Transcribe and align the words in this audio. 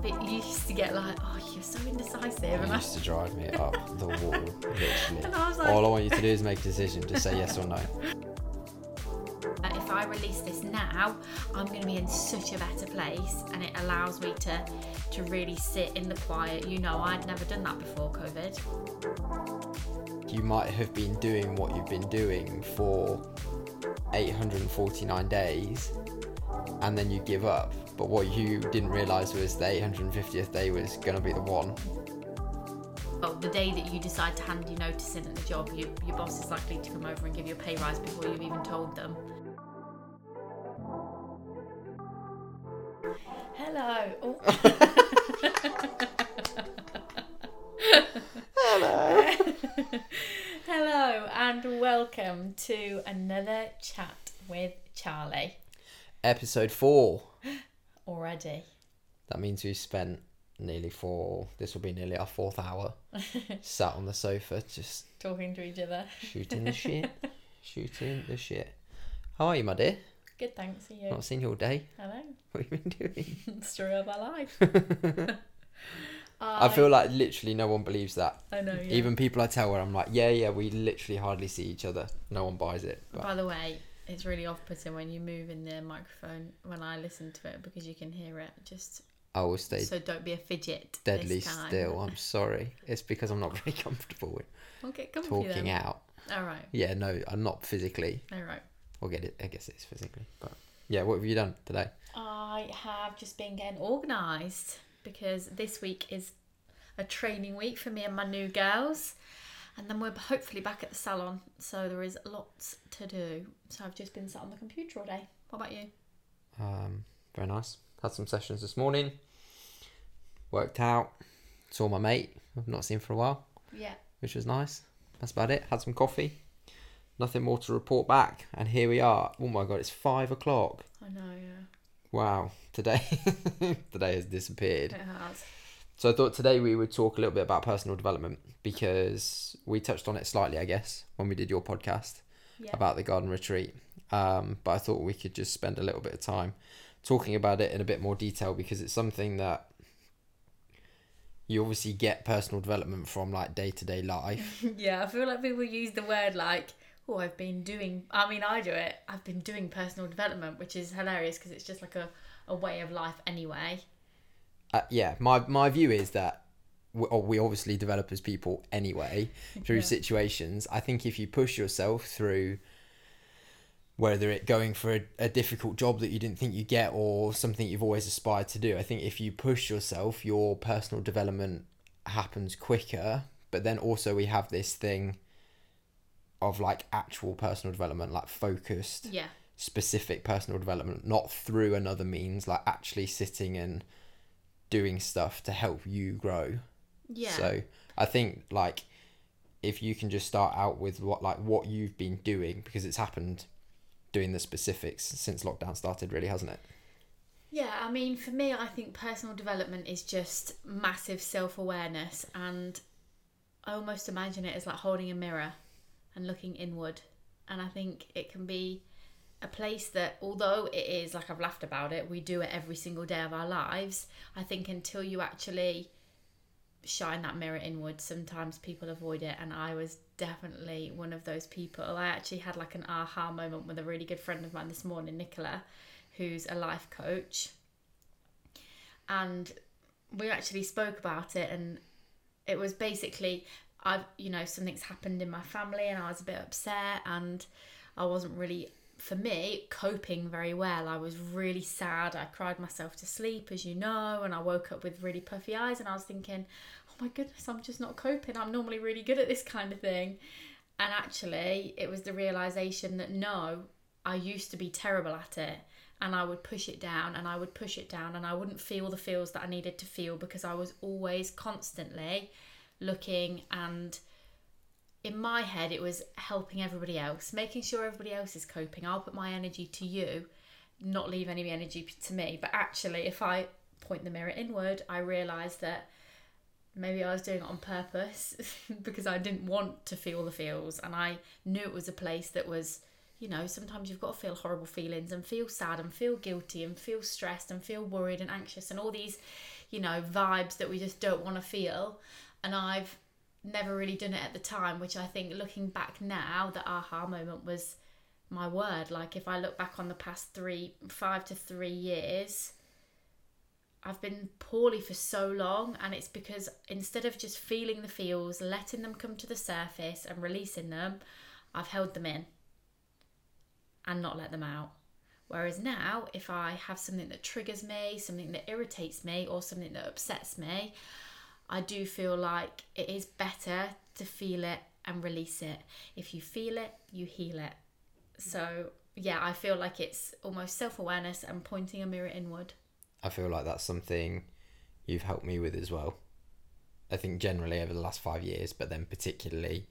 But 0.00 0.22
you 0.24 0.36
used 0.36 0.66
to 0.68 0.72
get 0.74 0.94
like, 0.94 1.16
oh, 1.22 1.50
you're 1.52 1.62
so 1.62 1.78
indecisive, 1.88 2.44
and 2.44 2.64
It 2.64 2.70
I, 2.70 2.76
used 2.76 2.94
to 2.94 3.00
drive 3.02 3.36
me 3.36 3.48
up 3.48 3.74
the 3.98 4.06
wall, 4.06 4.16
literally. 4.30 5.24
and 5.24 5.34
I 5.34 5.48
was 5.48 5.58
like, 5.58 5.68
All 5.68 5.84
I 5.84 5.88
want 5.88 6.04
you 6.04 6.10
to 6.10 6.20
do 6.20 6.28
is 6.28 6.42
make 6.42 6.60
a 6.60 6.62
decision. 6.62 7.06
Just 7.06 7.24
say 7.24 7.36
yes 7.36 7.58
or 7.58 7.66
no. 7.66 7.80
If 9.64 9.90
I 9.90 10.04
release 10.04 10.40
this 10.42 10.62
now, 10.62 11.16
I'm 11.54 11.66
going 11.66 11.80
to 11.80 11.86
be 11.86 11.96
in 11.96 12.06
such 12.06 12.52
a 12.52 12.58
better 12.58 12.86
place, 12.86 13.42
and 13.52 13.64
it 13.64 13.70
allows 13.80 14.20
me 14.20 14.32
to 14.40 14.64
to 15.12 15.22
really 15.24 15.56
sit 15.56 15.96
in 15.96 16.08
the 16.08 16.14
quiet. 16.14 16.68
You 16.68 16.78
know, 16.78 16.98
I'd 16.98 17.26
never 17.26 17.44
done 17.46 17.64
that 17.64 17.78
before 17.78 18.12
COVID. 18.12 19.57
You 20.38 20.44
might 20.44 20.70
have 20.70 20.94
been 20.94 21.18
doing 21.18 21.56
what 21.56 21.74
you've 21.74 21.88
been 21.88 22.08
doing 22.10 22.62
for 22.62 23.20
849 24.12 25.26
days, 25.26 25.92
and 26.80 26.96
then 26.96 27.10
you 27.10 27.18
give 27.18 27.44
up. 27.44 27.74
But 27.96 28.08
what 28.08 28.28
you 28.28 28.60
didn't 28.60 28.90
realise 28.90 29.34
was 29.34 29.56
the 29.56 29.64
850th 29.64 30.52
day 30.52 30.70
was 30.70 30.96
going 30.98 31.16
to 31.16 31.20
be 31.20 31.32
the 31.32 31.40
one. 31.40 31.74
Well, 33.20 33.34
the 33.34 33.48
day 33.48 33.72
that 33.72 33.92
you 33.92 33.98
decide 33.98 34.36
to 34.36 34.44
hand 34.44 34.68
your 34.68 34.78
notice 34.78 35.16
in 35.16 35.26
at 35.26 35.34
the 35.34 35.42
job, 35.42 35.70
you, 35.74 35.92
your 36.06 36.16
boss 36.16 36.38
is 36.38 36.48
likely 36.52 36.78
to 36.78 36.90
come 36.92 37.04
over 37.04 37.26
and 37.26 37.34
give 37.34 37.48
you 37.48 37.54
a 37.54 37.56
pay 37.56 37.74
rise 37.74 37.98
before 37.98 38.30
you've 38.30 38.40
even 38.40 38.62
told 38.62 38.94
them. 38.94 39.16
Hello. 43.56 44.12
Oh. 44.22 44.36
Hello. 48.56 49.34
And 51.48 51.80
welcome 51.80 52.52
to 52.66 53.00
another 53.06 53.70
chat 53.80 54.32
with 54.48 54.74
Charlie. 54.94 55.56
Episode 56.22 56.70
four. 56.70 57.22
Already. 58.06 58.64
That 59.28 59.40
means 59.40 59.64
we've 59.64 59.74
spent 59.74 60.20
nearly 60.58 60.90
four. 60.90 61.48
This 61.56 61.72
will 61.72 61.80
be 61.80 61.94
nearly 61.94 62.18
our 62.18 62.26
fourth 62.26 62.58
hour. 62.58 62.92
sat 63.62 63.94
on 63.94 64.04
the 64.04 64.12
sofa, 64.12 64.62
just 64.68 65.18
Talking 65.20 65.54
to 65.54 65.62
each 65.64 65.78
other. 65.78 66.04
shooting 66.20 66.64
the 66.64 66.72
shit, 66.72 67.10
shooting 67.62 68.24
the 68.28 68.36
shit. 68.36 68.68
How 69.38 69.46
are 69.46 69.56
you, 69.56 69.64
my 69.64 69.72
dear? 69.72 69.96
Good, 70.38 70.54
thanks. 70.54 70.90
Are 70.90 70.94
you? 71.02 71.10
Not 71.10 71.24
seen 71.24 71.40
you 71.40 71.48
all 71.48 71.54
day. 71.54 71.86
Hello. 71.96 72.12
What 72.52 72.64
have 72.64 72.72
you 72.72 72.78
been 72.78 73.12
doing? 73.14 73.62
Story 73.62 73.94
of 73.94 74.04
my 74.04 74.16
life. 74.16 74.58
I 76.40 76.68
feel 76.68 76.88
like 76.88 77.10
literally 77.10 77.54
no 77.54 77.66
one 77.66 77.82
believes 77.82 78.14
that. 78.14 78.40
I 78.52 78.60
know. 78.60 78.74
Yeah. 78.74 78.94
Even 78.94 79.16
people 79.16 79.42
I 79.42 79.46
tell 79.48 79.70
where 79.72 79.80
I'm 79.80 79.92
like, 79.92 80.08
yeah, 80.12 80.28
yeah, 80.28 80.50
we 80.50 80.70
literally 80.70 81.18
hardly 81.18 81.48
see 81.48 81.64
each 81.64 81.84
other. 81.84 82.06
No 82.30 82.44
one 82.44 82.56
buys 82.56 82.84
it. 82.84 83.02
But 83.12 83.22
By 83.22 83.34
the 83.34 83.46
way, 83.46 83.78
it's 84.06 84.24
really 84.24 84.46
off-putting 84.46 84.94
when 84.94 85.10
you 85.10 85.20
move 85.20 85.50
in 85.50 85.64
the 85.64 85.82
microphone 85.82 86.52
when 86.64 86.82
I 86.82 86.98
listen 86.98 87.32
to 87.32 87.48
it 87.48 87.62
because 87.62 87.86
you 87.86 87.94
can 87.94 88.12
hear 88.12 88.38
it. 88.38 88.50
Just 88.64 89.02
I 89.34 89.42
will 89.42 89.58
stay 89.58 89.80
so 89.80 89.98
don't 89.98 90.24
be 90.24 90.32
a 90.32 90.36
fidget. 90.36 90.98
deadly 91.04 91.36
this 91.36 91.44
time. 91.46 91.68
still. 91.68 92.00
I'm 92.00 92.16
sorry. 92.16 92.72
It's 92.86 93.02
because 93.02 93.30
I'm 93.30 93.40
not 93.40 93.58
very 93.58 93.72
comfortable 93.84 94.32
with 94.34 94.46
I'll 94.82 94.90
get 94.92 95.12
comfy 95.12 95.28
talking 95.28 95.64
then. 95.64 95.68
out. 95.68 96.02
All 96.34 96.44
right. 96.44 96.64
Yeah, 96.72 96.94
no, 96.94 97.20
I'm 97.28 97.42
not 97.42 97.64
physically. 97.64 98.22
All 98.32 98.42
right. 98.42 98.62
I'll 99.02 99.08
get 99.08 99.24
it. 99.24 99.34
I 99.42 99.46
guess 99.46 99.68
it's 99.68 99.84
physically. 99.84 100.24
But 100.40 100.52
yeah, 100.88 101.02
what 101.02 101.16
have 101.16 101.24
you 101.24 101.34
done 101.34 101.54
today? 101.66 101.88
I 102.14 102.68
have 102.72 103.16
just 103.16 103.36
been 103.38 103.56
getting 103.56 103.78
organised 103.78 104.78
because 105.12 105.46
this 105.46 105.80
week 105.80 106.06
is 106.10 106.32
a 106.96 107.04
training 107.04 107.56
week 107.56 107.78
for 107.78 107.90
me 107.90 108.04
and 108.04 108.14
my 108.16 108.24
new 108.24 108.48
girls. 108.48 109.14
And 109.76 109.88
then 109.88 110.00
we're 110.00 110.10
hopefully 110.12 110.60
back 110.60 110.82
at 110.82 110.88
the 110.90 110.96
salon. 110.96 111.40
So 111.58 111.88
there 111.88 112.02
is 112.02 112.18
lots 112.24 112.76
to 112.92 113.06
do. 113.06 113.46
So 113.68 113.84
I've 113.84 113.94
just 113.94 114.12
been 114.12 114.28
sat 114.28 114.42
on 114.42 114.50
the 114.50 114.56
computer 114.56 114.98
all 114.98 115.06
day. 115.06 115.28
What 115.50 115.60
about 115.60 115.72
you? 115.72 115.86
Um, 116.60 117.04
very 117.34 117.46
nice. 117.46 117.76
Had 118.02 118.12
some 118.12 118.26
sessions 118.26 118.60
this 118.60 118.76
morning. 118.76 119.12
Worked 120.50 120.80
out. 120.80 121.12
Saw 121.70 121.88
my 121.88 121.98
mate. 121.98 122.36
I've 122.56 122.66
not 122.68 122.84
seen 122.84 122.98
for 122.98 123.12
a 123.12 123.16
while, 123.16 123.46
Yeah. 123.72 123.94
which 124.20 124.34
was 124.34 124.46
nice. 124.46 124.82
That's 125.20 125.32
about 125.32 125.50
it. 125.50 125.64
Had 125.70 125.80
some 125.82 125.94
coffee. 125.94 126.38
Nothing 127.20 127.42
more 127.42 127.58
to 127.58 127.72
report 127.72 128.08
back. 128.08 128.46
And 128.54 128.68
here 128.68 128.88
we 128.88 129.00
are. 129.00 129.32
Oh 129.40 129.48
my 129.48 129.64
god, 129.64 129.80
it's 129.80 129.90
five 129.90 130.30
o'clock. 130.32 130.84
I 131.04 131.08
know, 131.10 131.32
yeah. 131.40 131.64
Wow. 132.12 132.52
Today, 132.72 133.02
today 133.92 134.14
has 134.14 134.24
disappeared. 134.24 134.92
It 134.92 135.00
has. 135.00 135.44
So 135.96 136.10
I 136.10 136.12
thought 136.12 136.34
today 136.34 136.60
we 136.60 136.76
would 136.76 136.92
talk 136.92 137.18
a 137.18 137.20
little 137.20 137.34
bit 137.34 137.42
about 137.42 137.62
personal 137.62 137.96
development 137.96 138.38
because 138.62 139.56
we 139.66 139.80
touched 139.80 140.06
on 140.08 140.16
it 140.16 140.26
slightly, 140.26 140.58
I 140.58 140.64
guess, 140.64 141.04
when 141.16 141.28
we 141.28 141.34
did 141.34 141.50
your 141.50 141.60
podcast 141.62 142.20
Yeah. 142.60 142.70
about 142.72 142.96
the 142.96 143.02
garden 143.02 143.28
retreat. 143.28 143.74
Um, 144.12 144.58
but 144.64 144.70
I 144.72 144.78
thought 144.78 145.00
we 145.02 145.12
could 145.12 145.34
just 145.34 145.52
spend 145.52 145.78
a 145.78 145.82
little 145.82 146.00
bit 146.00 146.14
of 146.14 146.20
time 146.20 146.54
talking 147.04 147.34
about 147.34 147.60
it 147.60 147.72
in 147.72 147.80
a 147.80 147.84
bit 147.84 148.00
more 148.00 148.14
detail 148.14 148.54
because 148.54 148.80
it's 148.80 148.92
something 148.92 149.36
that 149.38 149.66
you 151.46 151.62
obviously 151.62 151.92
get 151.92 152.24
personal 152.24 152.60
development 152.60 153.08
from 153.08 153.32
like 153.32 153.54
day 153.54 153.70
to 153.72 153.84
day 153.84 154.02
life. 154.02 154.64
yeah, 154.76 155.02
I 155.02 155.06
feel 155.08 155.26
like 155.26 155.42
people 155.42 155.64
use 155.64 155.90
the 155.92 156.02
word 156.02 156.34
like, 156.34 156.68
oh, 157.08 157.18
I've 157.18 157.36
been 157.36 157.62
doing, 157.62 158.04
I 158.10 158.28
mean, 158.28 158.42
I 158.42 158.60
do 158.60 158.70
it. 158.70 158.96
I've 159.08 159.24
been 159.24 159.40
doing 159.40 159.68
personal 159.68 160.08
development, 160.08 160.58
which 160.58 160.76
is 160.76 160.92
hilarious 160.92 161.38
because 161.38 161.52
it's 161.52 161.64
just 161.64 161.80
like 161.82 161.96
a, 161.96 162.08
a 162.46 162.54
way 162.54 162.80
of 162.80 162.90
life 162.90 163.14
anyway. 163.26 163.80
uh, 164.74 164.82
yeah, 164.90 165.14
my 165.18 165.38
my 165.48 165.70
view 165.70 165.90
is 165.90 166.10
that 166.10 166.42
we, 166.92 167.06
or 167.08 167.22
we 167.22 167.38
obviously 167.38 167.76
develop 167.78 168.12
as 168.12 168.20
people 168.20 168.64
anyway 168.72 169.30
through 169.64 169.76
Yeah. 169.76 169.82
situations. 169.82 170.66
I 170.70 170.80
think 170.80 171.06
if 171.06 171.18
you 171.18 171.26
push 171.26 171.56
yourself 171.56 172.04
through 172.06 172.58
whether 173.96 174.30
it 174.30 174.46
going 174.46 174.74
for 174.74 174.94
a, 174.94 175.02
a 175.18 175.28
difficult 175.28 175.76
job 175.76 175.98
that 176.00 176.10
you 176.10 176.18
didn't 176.20 176.38
think 176.38 176.54
you 176.54 176.62
get 176.64 176.92
or 176.94 177.34
something 177.34 177.66
you've 177.66 177.82
always 177.82 178.06
aspired 178.06 178.46
to 178.48 178.58
do, 178.58 178.76
I 178.76 178.82
think 178.82 179.02
if 179.02 179.20
you 179.20 179.32
push 179.32 179.68
yourself, 179.68 180.24
your 180.24 180.56
personal 180.56 181.02
development 181.02 181.64
happens 182.06 182.54
quicker. 182.54 183.24
But 183.50 183.64
then 183.64 183.78
also 183.78 184.14
we 184.14 184.26
have 184.26 184.50
this 184.50 184.74
thing 184.74 185.16
of 186.40 186.60
like 186.60 186.86
actual 186.92 187.34
personal 187.34 187.72
development, 187.72 188.12
like 188.12 188.28
focused 188.28 189.06
Yeah. 189.06 189.28
specific 189.56 190.24
personal 190.24 190.58
development, 190.58 191.06
not 191.06 191.30
through 191.32 191.74
another 191.74 192.04
means, 192.04 192.46
like 192.46 192.62
actually 192.66 193.06
sitting 193.06 193.56
and 193.56 193.84
doing 194.70 195.00
stuff 195.00 195.42
to 195.44 195.52
help 195.52 195.80
you 195.86 196.12
grow. 196.12 196.58
Yeah. 197.08 197.30
So 197.30 197.62
I 197.96 198.04
think 198.04 198.44
like 198.50 198.84
if 199.62 199.82
you 199.82 199.94
can 199.94 200.10
just 200.10 200.26
start 200.26 200.54
out 200.56 200.78
with 200.78 201.00
what 201.00 201.22
like 201.22 201.38
what 201.38 201.66
you've 201.66 201.96
been 201.96 202.16
doing 202.16 202.60
because 202.64 202.84
it's 202.84 202.96
happened 202.96 203.46
doing 204.12 204.32
the 204.32 204.38
specifics 204.38 205.04
since 205.04 205.42
lockdown 205.44 205.76
started 205.76 206.12
really 206.12 206.28
hasn't 206.28 206.50
it 206.50 206.60
Yeah, 207.50 207.70
I 207.82 207.90
mean, 207.90 208.16
for 208.16 208.30
me, 208.30 208.52
I 208.52 208.66
think 208.66 208.92
personal 208.94 209.34
development 209.34 209.88
is 209.88 210.02
just 210.02 210.54
massive 210.64 211.20
self 211.20 211.58
awareness, 211.58 212.26
and 212.34 212.78
I 213.64 213.72
almost 213.72 214.08
imagine 214.08 214.44
it 214.44 214.54
as 214.56 214.66
like 214.66 214.76
holding 214.76 215.10
a 215.10 215.14
mirror 215.14 215.54
and 216.18 216.26
looking 216.26 216.56
inward. 216.56 217.00
And 217.48 217.62
I 217.62 217.68
think 217.68 218.08
it 218.14 218.30
can 218.30 218.44
be 218.44 218.82
a 219.40 219.46
place 219.46 219.88
that, 219.90 220.18
although 220.20 220.68
it 220.72 220.76
is 220.76 221.14
like 221.14 221.30
I've 221.30 221.40
laughed 221.40 221.62
about 221.62 221.92
it, 221.92 222.10
we 222.10 222.20
do 222.20 222.40
it 222.40 222.50
every 222.52 222.76
single 222.76 223.06
day 223.06 223.22
of 223.22 223.32
our 223.32 223.48
lives. 223.48 224.08
I 224.36 224.42
think 224.42 224.68
until 224.68 225.02
you 225.02 225.20
actually 225.20 225.88
shine 226.84 227.22
that 227.22 227.36
mirror 227.36 227.56
inward, 227.56 228.00
sometimes 228.00 228.58
people 228.58 228.90
avoid 228.90 229.22
it, 229.22 229.36
and 229.40 229.52
I 229.52 229.74
was 229.74 229.98
definitely 230.16 230.92
one 230.94 231.12
of 231.12 231.24
those 231.24 231.46
people. 231.46 231.84
I 231.84 232.08
actually 232.08 232.38
had 232.38 232.56
like 232.56 232.74
an 232.74 232.84
aha 232.88 233.30
moment 233.30 233.66
with 233.66 233.78
a 233.78 233.84
really 233.84 234.04
good 234.04 234.20
friend 234.20 234.44
of 234.44 234.52
mine 234.52 234.68
this 234.68 234.84
morning, 234.84 235.16
Nicola 235.16 235.62
who's 236.18 236.46
a 236.50 236.54
life 236.54 236.88
coach. 236.90 237.50
And 239.08 239.50
we 240.16 240.28
actually 240.30 240.64
spoke 240.64 240.98
about 240.98 241.36
it, 241.36 241.50
and 241.50 241.78
it 242.46 242.58
was 242.58 242.72
basically 242.72 243.46
I've, 243.84 244.04
you 244.16 244.30
know, 244.30 244.44
something's 244.44 244.82
happened 244.82 245.22
in 245.22 245.30
my 245.30 245.42
family, 245.42 245.88
and 245.88 246.02
I 246.02 246.08
was 246.08 246.20
a 246.20 246.24
bit 246.24 246.38
upset, 246.38 247.02
and 247.06 247.44
I 247.96 248.04
wasn't 248.04 248.38
really, 248.38 248.72
for 248.98 249.16
me, 249.16 249.66
coping 249.70 250.28
very 250.28 250.54
well. 250.54 250.88
I 250.88 250.96
was 250.96 251.16
really 251.16 251.62
sad. 251.62 252.16
I 252.16 252.24
cried 252.26 252.58
myself 252.58 252.96
to 252.96 253.06
sleep, 253.06 253.48
as 253.52 253.64
you 253.64 253.74
know, 253.74 254.22
and 254.24 254.34
I 254.34 254.40
woke 254.40 254.72
up 254.72 254.84
with 254.84 255.02
really 255.02 255.20
puffy 255.20 255.54
eyes, 255.54 255.80
and 255.80 255.88
I 255.88 255.94
was 255.94 256.04
thinking, 256.04 256.46
oh 256.90 256.94
my 257.00 257.08
goodness, 257.08 257.48
I'm 257.48 257.62
just 257.62 257.80
not 257.80 257.96
coping. 257.96 258.36
I'm 258.36 258.52
normally 258.52 258.78
really 258.78 259.02
good 259.02 259.18
at 259.18 259.28
this 259.28 259.42
kind 259.42 259.72
of 259.72 259.80
thing. 259.80 260.18
And 260.80 260.92
actually, 260.92 261.74
it 261.76 261.90
was 261.90 262.02
the 262.02 262.12
realization 262.12 262.98
that 262.98 263.10
no, 263.10 263.64
I 264.04 264.14
used 264.14 264.50
to 264.52 264.56
be 264.56 264.70
terrible 264.70 265.14
at 265.14 265.38
it 265.38 265.58
and 266.00 266.14
I 266.14 266.24
would 266.24 266.42
push 266.42 266.68
it 266.68 266.80
down 266.80 267.16
and 267.16 267.26
I 267.26 267.36
would 267.36 267.54
push 267.54 267.78
it 267.78 267.88
down 267.88 268.16
and 268.16 268.24
I 268.24 268.34
wouldn't 268.34 268.60
feel 268.60 268.88
the 268.88 268.96
feels 268.96 269.32
that 269.32 269.42
I 269.42 269.48
needed 269.48 269.78
to 269.78 269.86
feel 269.86 270.16
because 270.16 270.44
I 270.44 270.54
was 270.54 270.74
always 270.80 271.30
constantly 271.30 272.30
looking 272.80 273.42
and 273.50 273.98
in 275.04 275.16
my 275.16 275.42
head 275.42 275.72
it 275.72 275.80
was 275.80 276.02
helping 276.16 276.62
everybody 276.62 276.98
else, 276.98 277.32
making 277.32 277.62
sure 277.62 277.86
everybody 277.86 278.12
else 278.12 278.36
is 278.36 278.44
coping. 278.44 278.86
I'll 278.86 279.00
put 279.00 279.14
my 279.14 279.32
energy 279.32 279.66
to 279.66 279.86
you, 279.86 280.26
not 280.80 281.10
leave 281.10 281.28
any 281.28 281.48
energy 281.50 281.88
to 282.04 282.12
me. 282.12 282.38
But 282.40 282.50
actually, 282.52 283.06
if 283.06 283.22
I 283.22 283.46
point 283.80 284.04
the 284.04 284.10
mirror 284.10 284.30
inward, 284.30 284.82
I 284.88 284.98
realize 284.98 285.56
that 285.56 285.88
maybe 286.78 287.02
I 287.02 287.12
was 287.12 287.22
doing 287.22 287.38
it 287.38 287.42
on 287.42 287.58
purpose 287.58 288.36
because 288.82 289.06
I 289.06 289.18
didn't 289.18 289.46
want 289.46 289.84
to 289.86 289.96
feel 289.96 290.24
the 290.24 290.30
feels 290.30 290.78
and 290.78 290.94
I 290.94 291.18
knew 291.44 291.60
it 291.60 291.74
was 291.74 291.88
a 291.88 291.92
place 291.92 292.30
that 292.30 292.46
was 292.46 292.80
you 293.18 293.28
know 293.28 293.46
sometimes 293.46 293.90
you've 293.90 294.00
got 294.00 294.14
to 294.14 294.20
feel 294.20 294.34
horrible 294.36 294.66
feelings 294.66 295.10
and 295.10 295.26
feel 295.26 295.48
sad 295.48 295.80
and 295.80 295.92
feel 295.92 296.16
guilty 296.16 296.62
and 296.62 296.78
feel 296.78 297.02
stressed 297.02 297.50
and 297.50 297.64
feel 297.64 297.82
worried 297.82 298.20
and 298.20 298.30
anxious 298.30 298.70
and 298.70 298.78
all 298.78 298.92
these 298.92 299.18
you 299.70 299.80
know 299.80 300.02
vibes 300.12 300.56
that 300.58 300.70
we 300.70 300.78
just 300.78 301.00
don't 301.00 301.24
want 301.24 301.34
to 301.34 301.42
feel 301.42 301.98
and 302.42 302.54
I've 302.54 302.96
never 303.44 303.76
really 303.76 303.96
done 303.96 304.14
it 304.14 304.24
at 304.24 304.32
the 304.32 304.38
time 304.38 304.80
which 304.80 304.96
I 304.96 305.06
think 305.06 305.32
looking 305.32 305.68
back 305.68 306.00
now 306.00 306.50
the 306.52 306.66
aha 306.68 307.06
moment 307.06 307.44
was 307.44 307.76
my 308.30 308.46
word 308.46 308.90
like 308.90 309.16
if 309.16 309.26
I 309.26 309.38
look 309.38 309.56
back 309.56 309.78
on 309.78 309.88
the 309.88 309.94
past 309.94 310.34
3 310.34 310.74
5 310.88 311.24
to 311.26 311.34
3 311.34 311.68
years 311.68 312.52
I've 313.82 314.00
been 314.00 314.28
poorly 314.38 314.80
for 314.80 314.94
so 314.94 315.28
long, 315.28 315.76
and 315.80 315.94
it's 315.94 316.08
because 316.08 316.48
instead 316.68 317.04
of 317.04 317.16
just 317.16 317.38
feeling 317.38 317.82
the 317.82 317.88
feels, 317.88 318.40
letting 318.40 318.82
them 318.82 318.94
come 318.94 319.16
to 319.16 319.26
the 319.26 319.36
surface 319.36 320.04
and 320.04 320.20
releasing 320.20 320.70
them, 320.70 320.98
I've 321.54 321.68
held 321.68 321.94
them 321.94 322.06
in 322.06 322.26
and 323.86 324.02
not 324.02 324.18
let 324.18 324.30
them 324.30 324.42
out. 324.42 324.72
Whereas 325.28 325.58
now, 325.58 326.06
if 326.12 326.28
I 326.28 326.52
have 326.66 326.78
something 326.78 327.08
that 327.10 327.22
triggers 327.22 327.62
me, 327.62 327.98
something 327.98 328.32
that 328.32 328.50
irritates 328.50 329.04
me, 329.04 329.26
or 329.26 329.42
something 329.42 329.74
that 329.74 329.86
upsets 329.86 330.38
me, 330.38 330.74
I 331.50 331.60
do 331.60 331.86
feel 331.86 332.16
like 332.16 332.64
it 332.74 332.88
is 332.88 333.06
better 333.06 333.70
to 333.94 334.04
feel 334.04 334.44
it 334.44 334.60
and 334.84 335.02
release 335.02 335.42
it. 335.42 335.58
If 335.96 336.14
you 336.14 336.20
feel 336.20 336.58
it, 336.58 336.74
you 336.90 337.06
heal 337.06 337.38
it. 337.38 337.54
So, 338.18 338.70
yeah, 338.96 339.18
I 339.20 339.32
feel 339.32 339.56
like 339.56 339.80
it's 339.80 340.14
almost 340.22 340.58
self 340.58 340.78
awareness 340.78 341.22
and 341.22 341.44
pointing 341.44 341.82
a 341.82 341.86
mirror 341.86 342.08
inward. 342.08 342.54
I 343.02 343.08
feel 343.10 343.28
like 343.28 343.44
that's 343.44 343.64
something 343.64 344.24
you've 344.86 345.02
helped 345.02 345.24
me 345.24 345.38
with 345.38 345.54
as 345.54 345.70
well. 345.70 345.94
I 346.90 346.96
think 346.96 347.20
generally 347.20 347.60
over 347.60 347.72
the 347.72 347.80
last 347.80 348.00
five 348.00 348.22
years, 348.22 348.52
but 348.52 348.70
then 348.70 348.86
particularly 348.88 349.66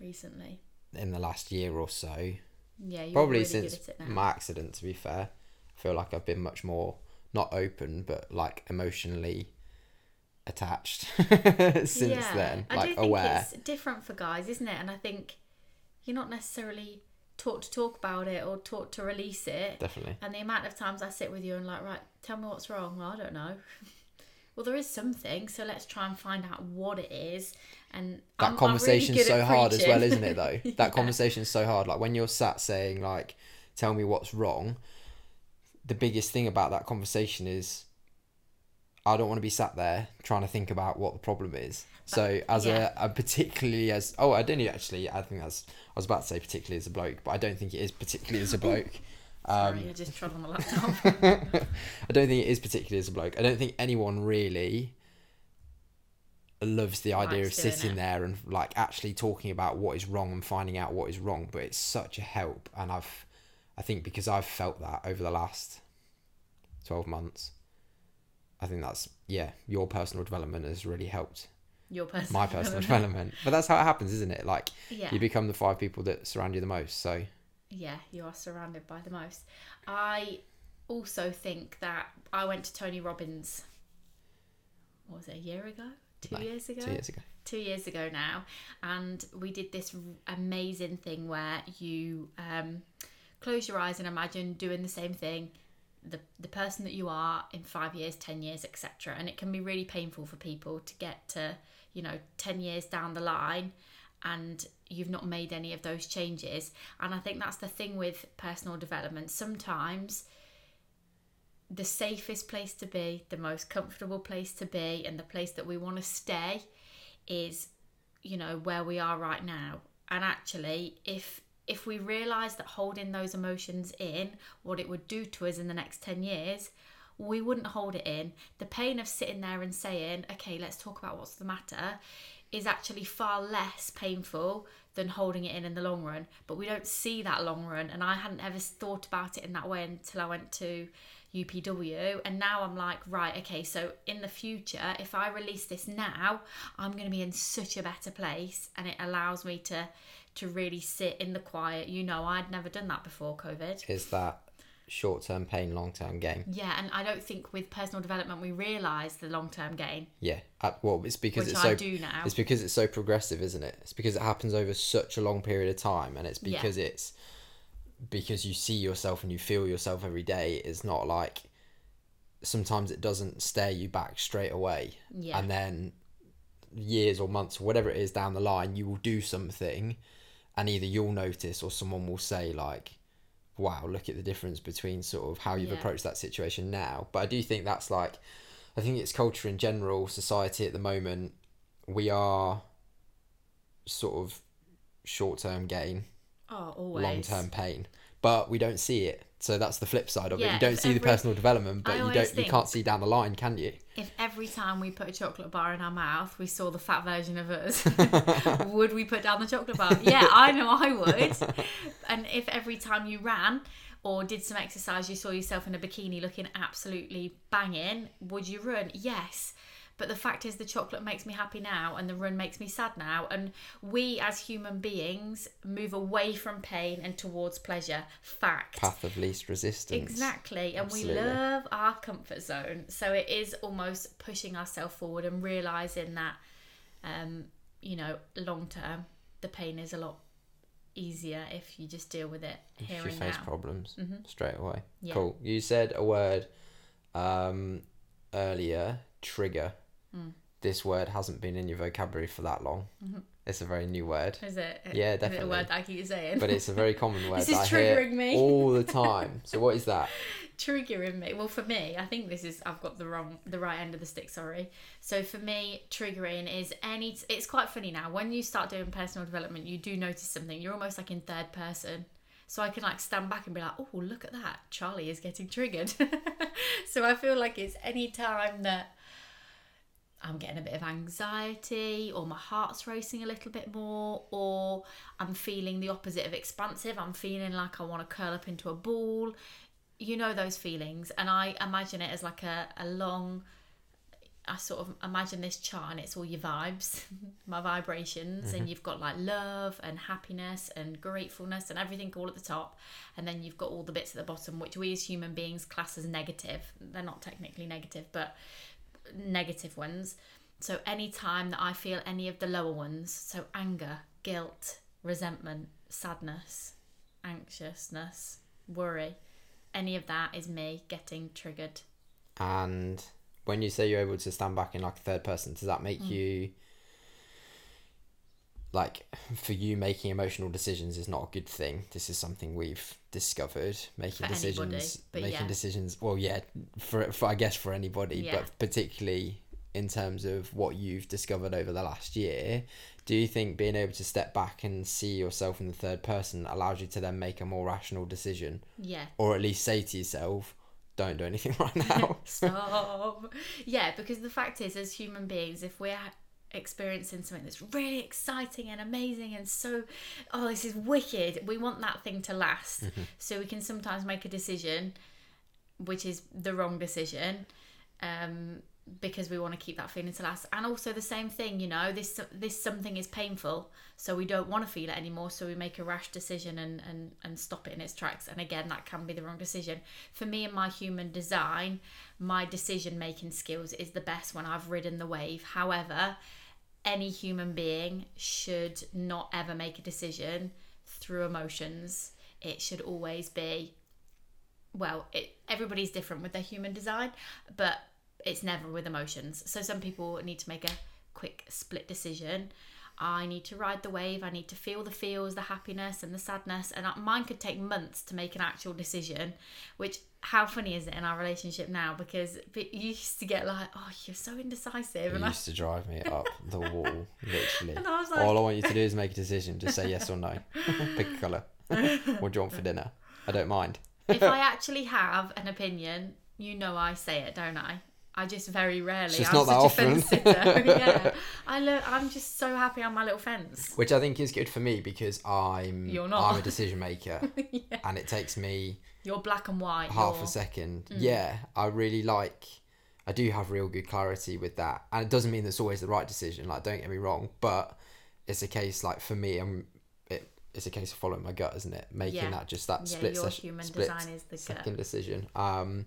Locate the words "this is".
257.40-257.58, 262.28-262.62, 331.92-332.18, 360.48-360.74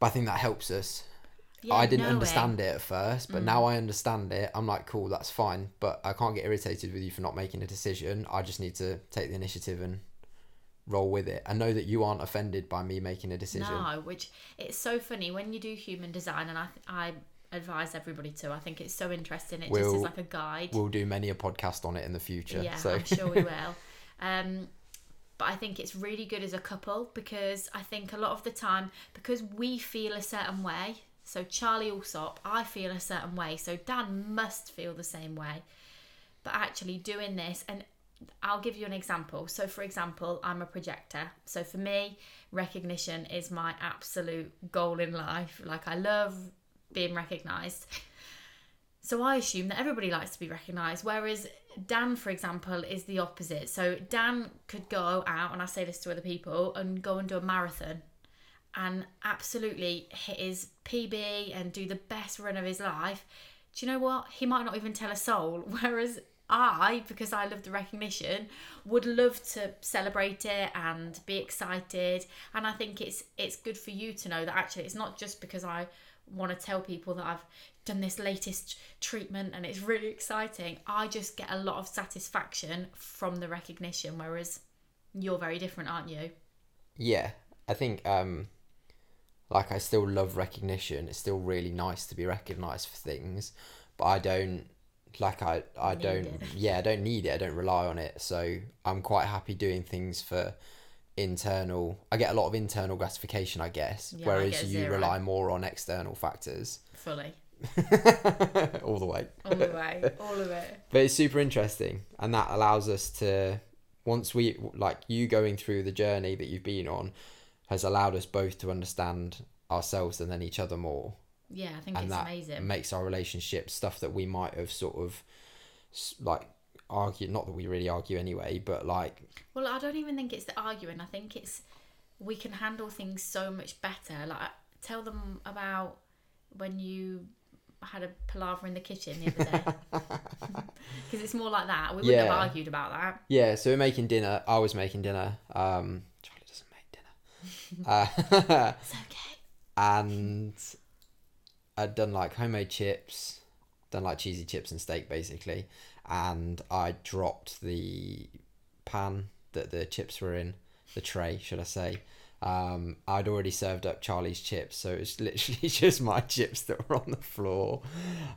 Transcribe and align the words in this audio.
but 0.00 0.06
I 0.06 0.10
think 0.10 0.26
that 0.26 0.38
helps 0.38 0.70
us 0.72 1.04
Yeah, 1.62 1.74
I 1.74 1.86
didn't 1.86 2.02
knowing. 2.02 2.14
understand 2.14 2.60
it 2.60 2.74
at 2.74 2.80
first, 2.80 3.32
but 3.32 3.42
Mm. 3.42 3.46
now 3.46 3.64
I 3.64 3.76
understand 3.76 4.32
it. 4.32 4.50
I'm 4.54 4.66
like, 4.66 4.86
cool, 4.86 5.08
that's 5.08 5.30
fine. 5.30 5.70
But 5.80 6.00
I 6.04 6.12
can't 6.12 6.34
get 6.34 6.44
irritated 6.44 6.92
with 6.92 7.02
you 7.02 7.10
for 7.10 7.20
not 7.20 7.34
making 7.34 7.62
a 7.62 7.66
decision. 7.66 8.26
I 8.30 8.42
just 8.42 8.60
need 8.60 8.74
to 8.76 8.98
take 9.10 9.28
the 9.30 9.34
initiative 9.34 9.82
and 9.82 10.00
roll 10.86 11.10
with 11.10 11.28
it. 11.28 11.42
I 11.46 11.52
know 11.54 11.72
that 11.72 11.84
you 11.86 12.04
aren't 12.04 12.22
offended 12.22 12.68
by 12.68 12.82
me 12.82 13.00
making 13.00 13.32
a 13.32 13.38
decision. 13.38 13.74
No, 13.74 14.00
which 14.04 14.30
it's 14.56 14.78
so 14.78 14.98
funny 15.00 15.30
when 15.30 15.52
you 15.52 15.58
do 15.60 15.74
human 15.74 16.12
design, 16.12 16.48
and 16.48 16.56
I 16.58 16.68
I 16.86 17.14
advise 17.50 17.94
everybody 17.94 18.30
to. 18.30 18.52
I 18.52 18.58
think 18.58 18.80
it's 18.80 18.94
so 18.94 19.10
interesting. 19.10 19.60
It 19.62 19.68
just 19.68 19.72
We'll- 19.72 19.96
is 19.96 20.02
like 20.02 20.18
a 20.18 20.22
guide. 20.22 20.70
We'll 20.72 20.88
do 20.88 21.06
many 21.06 21.28
a 21.30 21.34
podcast 21.34 21.84
on 21.84 21.96
it 21.96 22.04
in 22.04 22.12
the 22.12 22.20
future. 22.20 22.62
Yeah, 22.62 22.76
so 22.76 22.94
I'm 22.94 23.04
sure 23.04 23.26
we 23.28 23.42
will. 23.42 23.74
Um, 24.20 24.66
but 25.38 25.44
I 25.48 25.54
think 25.54 25.78
it's 25.78 25.94
really 25.94 26.24
good 26.24 26.42
as 26.42 26.52
a 26.52 26.58
couple 26.58 27.10
because 27.14 27.70
I 27.72 27.82
think 27.84 28.12
a 28.12 28.16
lot 28.16 28.32
of 28.32 28.42
the 28.42 28.50
time, 28.50 28.90
because 29.14 29.44
we 29.44 29.78
feel 29.78 30.12
a 30.14 30.20
certain 30.22 30.64
way, 30.64 30.96
so 31.28 31.44
Charlie 31.44 31.90
Alsop, 31.90 32.40
I 32.42 32.64
feel 32.64 32.90
a 32.90 32.98
certain 32.98 33.36
way, 33.36 33.58
so 33.58 33.76
Dan 33.76 34.34
must 34.34 34.72
feel 34.72 34.94
the 34.94 35.04
same 35.04 35.34
way. 35.34 35.62
But 36.42 36.54
actually, 36.54 36.96
doing 36.96 37.36
this, 37.36 37.66
and 37.68 37.84
I'll 38.42 38.62
give 38.62 38.78
you 38.78 38.86
an 38.86 38.94
example. 38.94 39.46
So, 39.46 39.66
for 39.66 39.82
example, 39.82 40.40
I'm 40.42 40.62
a 40.62 40.66
projector. 40.66 41.30
So, 41.44 41.64
for 41.64 41.76
me, 41.76 42.18
recognition 42.50 43.26
is 43.26 43.50
my 43.50 43.74
absolute 43.78 44.72
goal 44.72 45.00
in 45.00 45.12
life. 45.12 45.60
Like, 45.62 45.86
I 45.86 45.96
love 45.96 46.34
being 46.94 47.14
recognized. 47.14 47.84
So 49.02 49.22
I 49.22 49.36
assume 49.36 49.68
that 49.68 49.78
everybody 49.78 50.10
likes 50.10 50.30
to 50.30 50.40
be 50.40 50.48
recognised, 50.48 51.04
whereas 51.04 51.46
Dan, 51.86 52.16
for 52.16 52.30
example, 52.30 52.84
is 52.84 53.04
the 53.04 53.18
opposite. 53.18 53.68
So 53.68 53.96
Dan 53.96 54.50
could 54.66 54.88
go 54.88 55.24
out, 55.26 55.52
and 55.52 55.60
I 55.60 55.66
say 55.66 55.84
this 55.84 55.98
to 56.00 56.10
other 56.10 56.22
people, 56.22 56.74
and 56.74 57.02
go 57.02 57.18
and 57.18 57.28
do 57.28 57.36
a 57.36 57.42
marathon. 57.42 58.00
And 58.78 59.04
absolutely 59.24 60.06
hit 60.10 60.38
his 60.38 60.68
PB 60.84 61.54
and 61.54 61.72
do 61.72 61.86
the 61.86 61.96
best 61.96 62.38
run 62.38 62.56
of 62.56 62.64
his 62.64 62.78
life, 62.78 63.26
do 63.74 63.84
you 63.84 63.92
know 63.92 63.98
what? 63.98 64.28
He 64.30 64.46
might 64.46 64.64
not 64.64 64.76
even 64.76 64.92
tell 64.92 65.10
a 65.10 65.16
soul. 65.16 65.64
Whereas 65.80 66.20
I, 66.48 67.02
because 67.08 67.32
I 67.32 67.46
love 67.46 67.62
the 67.64 67.72
recognition, 67.72 68.46
would 68.84 69.04
love 69.04 69.42
to 69.52 69.74
celebrate 69.80 70.44
it 70.44 70.70
and 70.74 71.18
be 71.26 71.38
excited. 71.38 72.24
And 72.54 72.66
I 72.66 72.72
think 72.72 73.00
it's 73.00 73.24
it's 73.36 73.56
good 73.56 73.76
for 73.76 73.90
you 73.90 74.12
to 74.14 74.28
know 74.28 74.44
that 74.44 74.56
actually 74.56 74.84
it's 74.84 74.94
not 74.94 75.18
just 75.18 75.40
because 75.40 75.64
I 75.64 75.88
want 76.32 76.56
to 76.56 76.66
tell 76.66 76.80
people 76.80 77.14
that 77.14 77.26
I've 77.26 77.44
done 77.84 78.00
this 78.00 78.18
latest 78.18 78.78
treatment 79.00 79.54
and 79.54 79.66
it's 79.66 79.80
really 79.80 80.08
exciting. 80.08 80.78
I 80.86 81.08
just 81.08 81.36
get 81.36 81.50
a 81.50 81.58
lot 81.58 81.76
of 81.76 81.88
satisfaction 81.88 82.86
from 82.94 83.36
the 83.36 83.48
recognition, 83.48 84.18
whereas 84.18 84.60
you're 85.14 85.38
very 85.38 85.58
different, 85.58 85.90
aren't 85.90 86.08
you? 86.08 86.30
Yeah, 86.96 87.30
I 87.66 87.74
think 87.74 88.06
um, 88.06 88.48
like 89.50 89.72
I 89.72 89.78
still 89.78 90.08
love 90.08 90.36
recognition. 90.36 91.08
It's 91.08 91.18
still 91.18 91.38
really 91.38 91.70
nice 91.72 92.06
to 92.06 92.14
be 92.14 92.26
recognized 92.26 92.88
for 92.88 92.96
things, 92.96 93.52
but 93.96 94.04
I 94.04 94.18
don't 94.18 94.64
like 95.18 95.42
I 95.42 95.62
I 95.80 95.94
Need 95.94 96.02
don't 96.02 96.26
it. 96.26 96.42
yeah 96.54 96.78
I 96.78 96.82
don't 96.82 97.02
need 97.02 97.26
it. 97.26 97.32
I 97.32 97.38
don't 97.38 97.54
rely 97.56 97.86
on 97.86 97.98
it. 97.98 98.20
So 98.20 98.58
I'm 98.84 99.02
quite 99.02 99.26
happy 99.26 99.54
doing 99.54 99.82
things 99.82 100.20
for 100.22 100.54
internal. 101.16 101.98
I 102.12 102.16
get 102.16 102.30
a 102.30 102.34
lot 102.34 102.46
of 102.46 102.54
internal 102.54 102.96
gratification, 102.96 103.60
I 103.60 103.68
guess, 103.70 104.14
Yeah, 104.16 104.26
I 104.26 104.28
whereas 104.28 104.50
get 104.52 104.66
you 104.66 104.90
rely 104.90 105.18
more 105.18 105.50
on 105.50 105.64
external 105.64 106.14
factors 106.14 106.80
Fully. 106.94 107.32
all 108.84 108.98
the 108.98 109.06
way. 109.06 109.26
All 109.44 109.54
the 109.54 109.66
way. 109.68 110.12
All 110.20 110.34
of 110.40 110.50
it. 110.50 110.80
But 110.90 111.00
it's 111.02 111.14
super 111.14 111.40
interesting, 111.40 112.02
and 112.18 112.32
that 112.34 112.48
allows 112.50 112.88
us 112.88 113.10
to 113.18 113.60
once 114.04 114.34
we 114.34 114.56
like 114.74 114.98
you 115.08 115.26
going 115.26 115.56
through 115.56 115.82
the 115.82 115.92
journey 115.92 116.34
that 116.36 116.46
you've 116.46 116.62
been 116.62 116.86
on 116.88 117.12
has 117.68 117.84
allowed 117.84 118.14
us 118.14 118.26
both 118.26 118.58
to 118.58 118.70
understand 118.70 119.44
ourselves 119.70 120.20
and 120.20 120.30
then 120.30 120.42
each 120.42 120.58
other 120.58 120.76
more 120.76 121.14
Yeah, 121.50 121.70
I 121.76 121.80
think 121.80 121.96
and 121.96 122.06
it's 122.06 122.14
that 122.14 122.22
amazing. 122.26 122.66
makes 122.66 122.92
our 122.92 123.04
relationship 123.04 123.70
stuff 123.70 124.00
that 124.00 124.12
we 124.12 124.26
might 124.26 124.54
have 124.54 124.70
sort 124.70 124.96
of 124.96 125.22
like 126.20 126.48
argued 126.90 127.30
not 127.30 127.44
that 127.46 127.52
we 127.52 127.66
really 127.66 127.88
argue 127.88 128.18
anyway 128.18 128.58
but 128.64 128.86
like 128.86 129.22
Well, 129.54 129.66
I 129.66 129.78
don't 129.78 129.96
even 129.96 130.16
think 130.16 130.32
it's 130.32 130.44
the 130.46 130.58
arguing. 130.58 131.00
I 131.00 131.04
think 131.06 131.36
it's 131.36 131.62
we 132.18 132.34
can 132.34 132.52
handle 132.52 132.88
things 132.88 133.22
so 133.22 133.50
much 133.50 133.80
better. 133.80 134.26
Like 134.26 134.50
tell 134.82 135.02
them 135.02 135.40
about 135.46 135.98
when 136.56 136.78
you 136.78 137.26
had 137.82 138.02
a 138.02 138.08
palaver 138.26 138.66
in 138.66 138.74
the 138.74 138.80
kitchen 138.80 139.14
the 139.22 139.28
other 139.28 139.44
day. 139.44 139.62
Because 141.10 141.24
it's 141.24 141.34
more 141.34 141.50
like 141.50 141.66
that. 141.68 141.90
We 141.94 142.02
wouldn't 142.02 142.26
have 142.26 142.38
argued 142.38 142.68
about 142.68 142.90
that. 142.92 143.22
yeah 143.28 143.54
so 143.54 143.70
we're 143.70 143.76
making 143.76 144.06
dinner 144.08 144.42
i 144.48 144.58
was 144.58 144.74
making 144.74 145.02
dinner 145.02 145.36
um 145.54 146.02
charlie 146.22 146.42
doesn't 146.46 146.66
make 146.70 146.90
dinner 146.92 147.12
uh, 147.86 148.06
It's 148.20 148.92
okay. 148.92 149.36
and 149.76 150.54
I'd 151.76 151.94
done 151.94 152.12
like 152.12 152.34
homemade 152.34 152.70
chips, 152.70 153.40
done 153.90 154.04
like 154.04 154.18
cheesy 154.18 154.44
chips 154.44 154.70
and 154.70 154.80
steak 154.80 155.08
basically, 155.08 155.66
and 156.08 156.60
I 156.70 156.96
dropped 157.04 157.60
the 157.60 158.28
pan 158.84 159.28
that 159.52 159.70
the 159.70 159.84
chips 159.86 160.20
were 160.20 160.34
in, 160.34 160.54
the 160.94 161.00
tray, 161.00 161.38
should 161.42 161.60
I 161.60 161.64
say. 161.64 162.02
Um, 162.40 162.96
I'd 163.08 163.26
already 163.26 163.50
served 163.50 163.84
up 163.84 164.00
Charlie's 164.00 164.40
chips, 164.40 164.76
so 164.76 164.90
it 164.92 165.00
was 165.00 165.20
literally 165.20 165.68
just 165.68 166.00
my 166.00 166.20
chips 166.20 166.62
that 166.62 166.88
were 166.88 166.96
on 166.96 167.10
the 167.10 167.16
floor, 167.16 167.82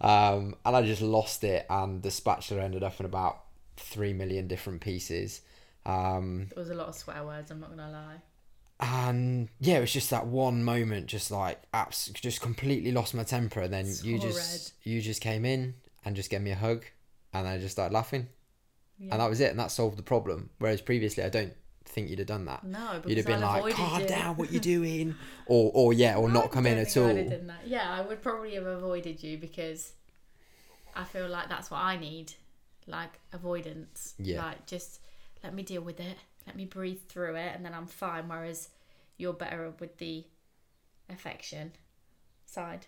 um, 0.01 0.55
and 0.65 0.75
I 0.75 0.81
just 0.84 1.01
lost 1.01 1.43
it, 1.43 1.65
and 1.70 2.01
the 2.01 2.12
spatula 2.12 2.63
ended 2.63 2.84
up 2.84 3.00
in 3.00 3.05
about 3.05 3.41
three 3.77 4.13
million 4.13 4.48
different 4.48 4.81
pieces. 4.81 5.41
Um, 5.86 6.48
There 6.53 6.62
was 6.62 6.70
a 6.72 6.75
lot 6.75 6.88
of 6.88 6.96
swear 6.96 7.24
words. 7.24 7.50
I'm 7.51 7.60
not 7.60 7.70
gonna 7.70 7.91
lie. 7.91 8.22
And 8.81 9.47
yeah, 9.59 9.77
it 9.77 9.81
was 9.81 9.93
just 9.93 10.09
that 10.09 10.25
one 10.27 10.63
moment, 10.63 11.05
just 11.07 11.29
like 11.31 11.61
abs- 11.73 12.07
just 12.09 12.41
completely 12.41 12.91
lost 12.91 13.13
my 13.13 13.23
temper, 13.23 13.61
and 13.61 13.73
then 13.73 13.88
you 14.03 14.17
just 14.19 14.73
you 14.83 15.01
just 15.01 15.21
came 15.21 15.45
in 15.45 15.75
and 16.03 16.15
just 16.15 16.29
gave 16.29 16.41
me 16.41 16.51
a 16.51 16.55
hug, 16.55 16.83
and 17.33 17.47
I 17.47 17.57
just 17.59 17.73
started 17.73 17.93
laughing, 17.93 18.27
Yeah. 19.00 19.11
and 19.11 19.21
that 19.21 19.29
was 19.29 19.39
it, 19.39 19.51
and 19.51 19.59
that 19.59 19.71
solved 19.71 19.97
the 19.97 20.03
problem. 20.03 20.50
Whereas 20.57 20.81
previously, 20.81 21.23
I 21.23 21.29
don't 21.29 21.53
think 21.85 22.09
you'd 22.09 22.19
have 22.19 22.27
done 22.27 22.45
that. 22.45 22.63
no, 22.63 23.01
You'd 23.05 23.17
have 23.17 23.27
been 23.27 23.43
I'd 23.43 23.61
like, 23.63 23.73
"Calm 23.75 24.01
you. 24.01 24.07
down, 24.07 24.35
what 24.38 24.51
you 24.51 24.59
doing?" 24.75 25.15
or 25.45 25.71
or 25.73 25.93
yeah, 25.93 26.15
or 26.17 26.29
I 26.29 26.33
not 26.33 26.51
come 26.51 26.65
in 26.65 26.77
at 26.79 26.91
think 26.91 27.05
I 27.05 27.13
would 27.13 27.31
have 27.31 27.41
all. 27.50 27.55
Yeah, 27.65 27.89
I 27.91 28.01
would 28.01 28.21
probably 28.21 28.55
have 28.55 28.65
avoided 28.65 29.21
you 29.21 29.38
because 29.38 29.93
I 30.95 31.03
feel 31.03 31.27
like 31.27 31.49
that's 31.49 31.69
what 31.69 31.82
I 31.82 31.97
need, 31.97 32.34
like 32.88 33.12
avoidance. 33.32 34.15
Yeah. 34.17 34.43
Like 34.43 34.65
just 34.65 34.99
let 35.43 35.53
me 35.53 35.62
deal 35.63 35.82
with 35.82 35.99
it, 35.99 36.17
let 36.47 36.56
me 36.56 36.65
breathe 36.65 37.01
through 37.08 37.36
it, 37.36 37.54
and 37.56 37.65
then 37.65 37.73
I'm 37.73 37.88
fine. 37.88 38.27
Whereas 38.27 38.69
you're 39.17 39.34
better 39.34 39.73
with 39.80 39.97
the 39.97 40.25
affection 41.10 41.71
side, 42.45 42.88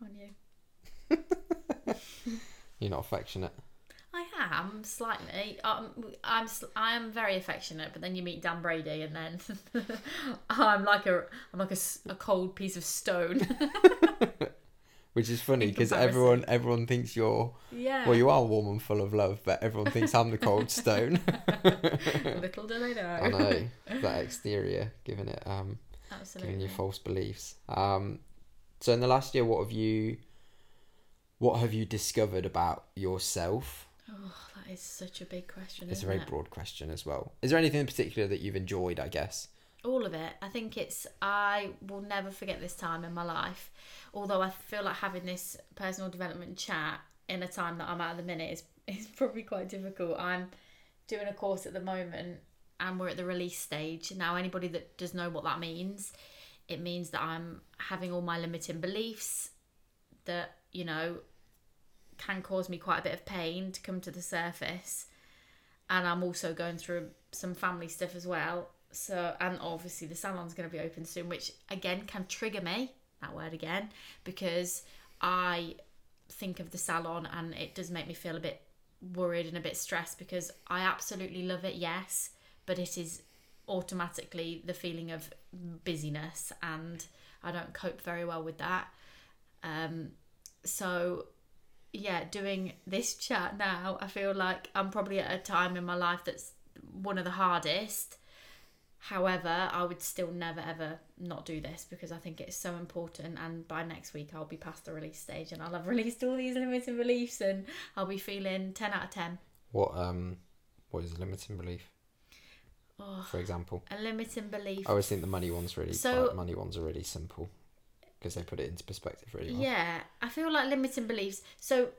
aren't 0.00 0.14
you? 0.16 0.28
You're 2.78 2.90
not 2.90 3.00
affectionate. 3.00 3.52
I 4.14 4.24
am 4.52 4.82
slightly. 4.84 5.60
Um, 5.62 5.90
I'm 6.24 6.48
I 6.74 6.94
am 6.94 7.10
very 7.10 7.36
affectionate, 7.36 7.90
but 7.92 8.02
then 8.02 8.14
you 8.16 8.22
meet 8.22 8.42
Dan 8.42 8.62
Brady, 8.62 9.02
and 9.02 9.14
then 9.14 9.38
I'm 10.50 10.84
like 10.84 11.06
a 11.06 11.24
I'm 11.52 11.58
like 11.58 11.72
a, 11.72 11.78
a 12.08 12.14
cold 12.14 12.54
piece 12.54 12.76
of 12.76 12.84
stone. 12.84 13.40
Which 15.14 15.30
is 15.30 15.40
funny 15.40 15.66
because 15.66 15.90
everyone 15.90 16.44
everyone 16.46 16.86
thinks 16.86 17.16
you're 17.16 17.52
yeah. 17.72 18.06
well 18.06 18.14
you 18.14 18.28
are 18.28 18.44
warm 18.44 18.68
and 18.68 18.82
full 18.82 19.00
of 19.00 19.12
love, 19.12 19.40
but 19.44 19.62
everyone 19.62 19.90
thinks 19.90 20.14
I'm 20.14 20.30
the 20.30 20.38
cold 20.38 20.70
stone. 20.70 21.20
Little 21.64 22.66
do 22.66 22.78
they 22.78 22.94
know. 22.94 23.08
I 23.08 23.28
know 23.28 23.68
that 24.00 24.22
exterior, 24.22 24.92
giving 25.04 25.28
it 25.28 25.42
um 25.46 25.78
Absolutely. 26.10 26.52
giving 26.52 26.60
you 26.62 26.68
false 26.68 26.98
beliefs. 26.98 27.54
Um, 27.68 28.20
so 28.80 28.92
in 28.92 29.00
the 29.00 29.06
last 29.06 29.34
year, 29.34 29.44
what 29.44 29.62
have 29.62 29.72
you, 29.72 30.18
what 31.38 31.60
have 31.60 31.72
you 31.72 31.84
discovered 31.84 32.46
about 32.46 32.84
yourself? 32.94 33.88
Oh, 34.10 34.34
that 34.56 34.72
is 34.72 34.80
such 34.80 35.20
a 35.20 35.24
big 35.24 35.52
question. 35.52 35.88
It's 35.90 36.02
a 36.02 36.06
very 36.06 36.18
it? 36.18 36.26
broad 36.26 36.50
question 36.50 36.90
as 36.90 37.04
well. 37.04 37.32
Is 37.42 37.50
there 37.50 37.58
anything 37.58 37.80
in 37.80 37.86
particular 37.86 38.28
that 38.28 38.40
you've 38.40 38.56
enjoyed? 38.56 39.00
I 39.00 39.08
guess. 39.08 39.48
All 39.84 40.04
of 40.04 40.14
it. 40.14 40.32
I 40.42 40.48
think 40.48 40.76
it's. 40.76 41.06
I 41.22 41.70
will 41.86 42.00
never 42.00 42.30
forget 42.30 42.60
this 42.60 42.74
time 42.74 43.04
in 43.04 43.14
my 43.14 43.22
life. 43.22 43.70
Although 44.12 44.42
I 44.42 44.50
feel 44.50 44.84
like 44.84 44.96
having 44.96 45.24
this 45.24 45.56
personal 45.74 46.10
development 46.10 46.56
chat 46.56 47.00
in 47.28 47.42
a 47.42 47.48
time 47.48 47.78
that 47.78 47.88
I'm 47.88 48.00
at 48.00 48.12
at 48.12 48.16
the 48.16 48.22
minute 48.22 48.52
is 48.52 48.62
is 48.98 49.06
probably 49.06 49.42
quite 49.42 49.68
difficult. 49.68 50.18
I'm 50.18 50.48
doing 51.06 51.28
a 51.28 51.34
course 51.34 51.66
at 51.66 51.72
the 51.72 51.80
moment, 51.80 52.40
and 52.80 52.98
we're 52.98 53.08
at 53.08 53.16
the 53.16 53.24
release 53.24 53.58
stage 53.58 54.12
now. 54.14 54.36
Anybody 54.36 54.68
that 54.68 54.98
does 54.98 55.14
know 55.14 55.30
what 55.30 55.44
that 55.44 55.60
means, 55.60 56.12
it 56.68 56.80
means 56.80 57.10
that 57.10 57.22
I'm 57.22 57.60
having 57.78 58.12
all 58.12 58.22
my 58.22 58.38
limiting 58.38 58.80
beliefs 58.80 59.50
that 60.24 60.56
you 60.72 60.84
know 60.84 61.18
can 62.18 62.42
cause 62.42 62.68
me 62.68 62.78
quite 62.78 62.98
a 62.98 63.02
bit 63.02 63.14
of 63.14 63.24
pain 63.24 63.70
to 63.70 63.80
come 63.80 64.00
to 64.00 64.10
the 64.10 64.20
surface 64.20 65.06
and 65.90 66.06
I'm 66.06 66.22
also 66.22 66.52
going 66.52 66.76
through 66.76 67.08
some 67.32 67.54
family 67.54 67.88
stuff 67.88 68.14
as 68.14 68.26
well. 68.26 68.68
So, 68.90 69.34
and 69.40 69.58
obviously 69.60 70.08
the 70.08 70.14
salon's 70.14 70.54
going 70.54 70.68
to 70.68 70.74
be 70.74 70.82
open 70.82 71.04
soon, 71.04 71.28
which 71.28 71.52
again 71.70 72.02
can 72.06 72.26
trigger 72.26 72.60
me. 72.60 72.92
That 73.20 73.34
word 73.34 73.52
again, 73.52 73.90
because 74.24 74.82
I 75.20 75.74
think 76.28 76.60
of 76.60 76.70
the 76.70 76.78
salon 76.78 77.28
and 77.32 77.54
it 77.54 77.74
does 77.74 77.90
make 77.90 78.06
me 78.06 78.14
feel 78.14 78.36
a 78.36 78.40
bit 78.40 78.60
worried 79.14 79.46
and 79.46 79.56
a 79.56 79.60
bit 79.60 79.76
stressed 79.76 80.18
because 80.18 80.50
I 80.68 80.80
absolutely 80.80 81.42
love 81.42 81.64
it, 81.64 81.74
yes, 81.74 82.30
but 82.66 82.78
it 82.78 82.96
is 82.96 83.22
automatically 83.68 84.62
the 84.64 84.74
feeling 84.74 85.10
of 85.10 85.30
busyness 85.84 86.52
and 86.62 87.04
I 87.42 87.52
don't 87.52 87.72
cope 87.72 88.00
very 88.00 88.24
well 88.24 88.42
with 88.42 88.58
that. 88.58 88.88
Um, 89.62 90.10
so 90.64 91.26
yeah, 91.92 92.24
doing 92.30 92.74
this 92.86 93.14
chat 93.14 93.58
now, 93.58 93.98
I 94.00 94.06
feel 94.06 94.34
like 94.34 94.70
I'm 94.74 94.90
probably 94.90 95.20
at 95.20 95.32
a 95.32 95.38
time 95.38 95.76
in 95.76 95.84
my 95.84 95.94
life 95.94 96.20
that's 96.24 96.52
one 96.92 97.18
of 97.18 97.24
the 97.24 97.30
hardest. 97.30 98.17
However, 99.00 99.68
I 99.72 99.84
would 99.84 100.02
still 100.02 100.30
never 100.32 100.60
ever 100.60 100.98
not 101.18 101.46
do 101.46 101.60
this 101.60 101.86
because 101.88 102.10
I 102.10 102.16
think 102.18 102.40
it's 102.40 102.56
so 102.56 102.74
important. 102.74 103.38
And 103.42 103.66
by 103.68 103.84
next 103.84 104.12
week, 104.12 104.30
I'll 104.34 104.44
be 104.44 104.56
past 104.56 104.84
the 104.84 104.92
release 104.92 105.18
stage 105.18 105.52
and 105.52 105.62
I'll 105.62 105.72
have 105.72 105.86
released 105.94 106.22
all 106.24 106.36
these 106.36 106.54
limiting 106.56 106.96
beliefs 106.96 107.40
and 107.40 107.64
I'll 107.96 108.06
be 108.06 108.18
feeling 108.18 108.72
10 108.72 108.92
out 108.92 109.04
of 109.04 109.10
10. 109.10 109.38
What 109.72 109.96
um, 109.96 110.38
what 110.90 111.04
is 111.04 111.12
a 111.12 111.18
limiting 111.18 111.56
belief? 111.56 111.90
Oh, 113.00 113.24
For 113.30 113.38
example, 113.38 113.84
a 113.90 114.02
limiting 114.02 114.48
belief. 114.48 114.86
I 114.86 114.90
always 114.90 115.06
think 115.06 115.20
the 115.20 115.28
money 115.28 115.50
one's 115.52 115.76
really 115.76 115.92
So- 115.92 116.26
like, 116.26 116.34
money 116.34 116.54
ones 116.56 116.76
are 116.76 116.82
really 116.82 117.04
simple 117.04 117.48
because 118.18 118.34
they 118.34 118.42
put 118.42 118.58
it 118.58 118.68
into 118.68 118.82
perspective 118.82 119.32
really 119.32 119.52
well. 119.52 119.62
Yeah, 119.62 120.00
I 120.20 120.28
feel 120.28 120.52
like 120.52 120.68
limiting 120.68 121.06
beliefs. 121.06 121.42
So, 121.60 121.90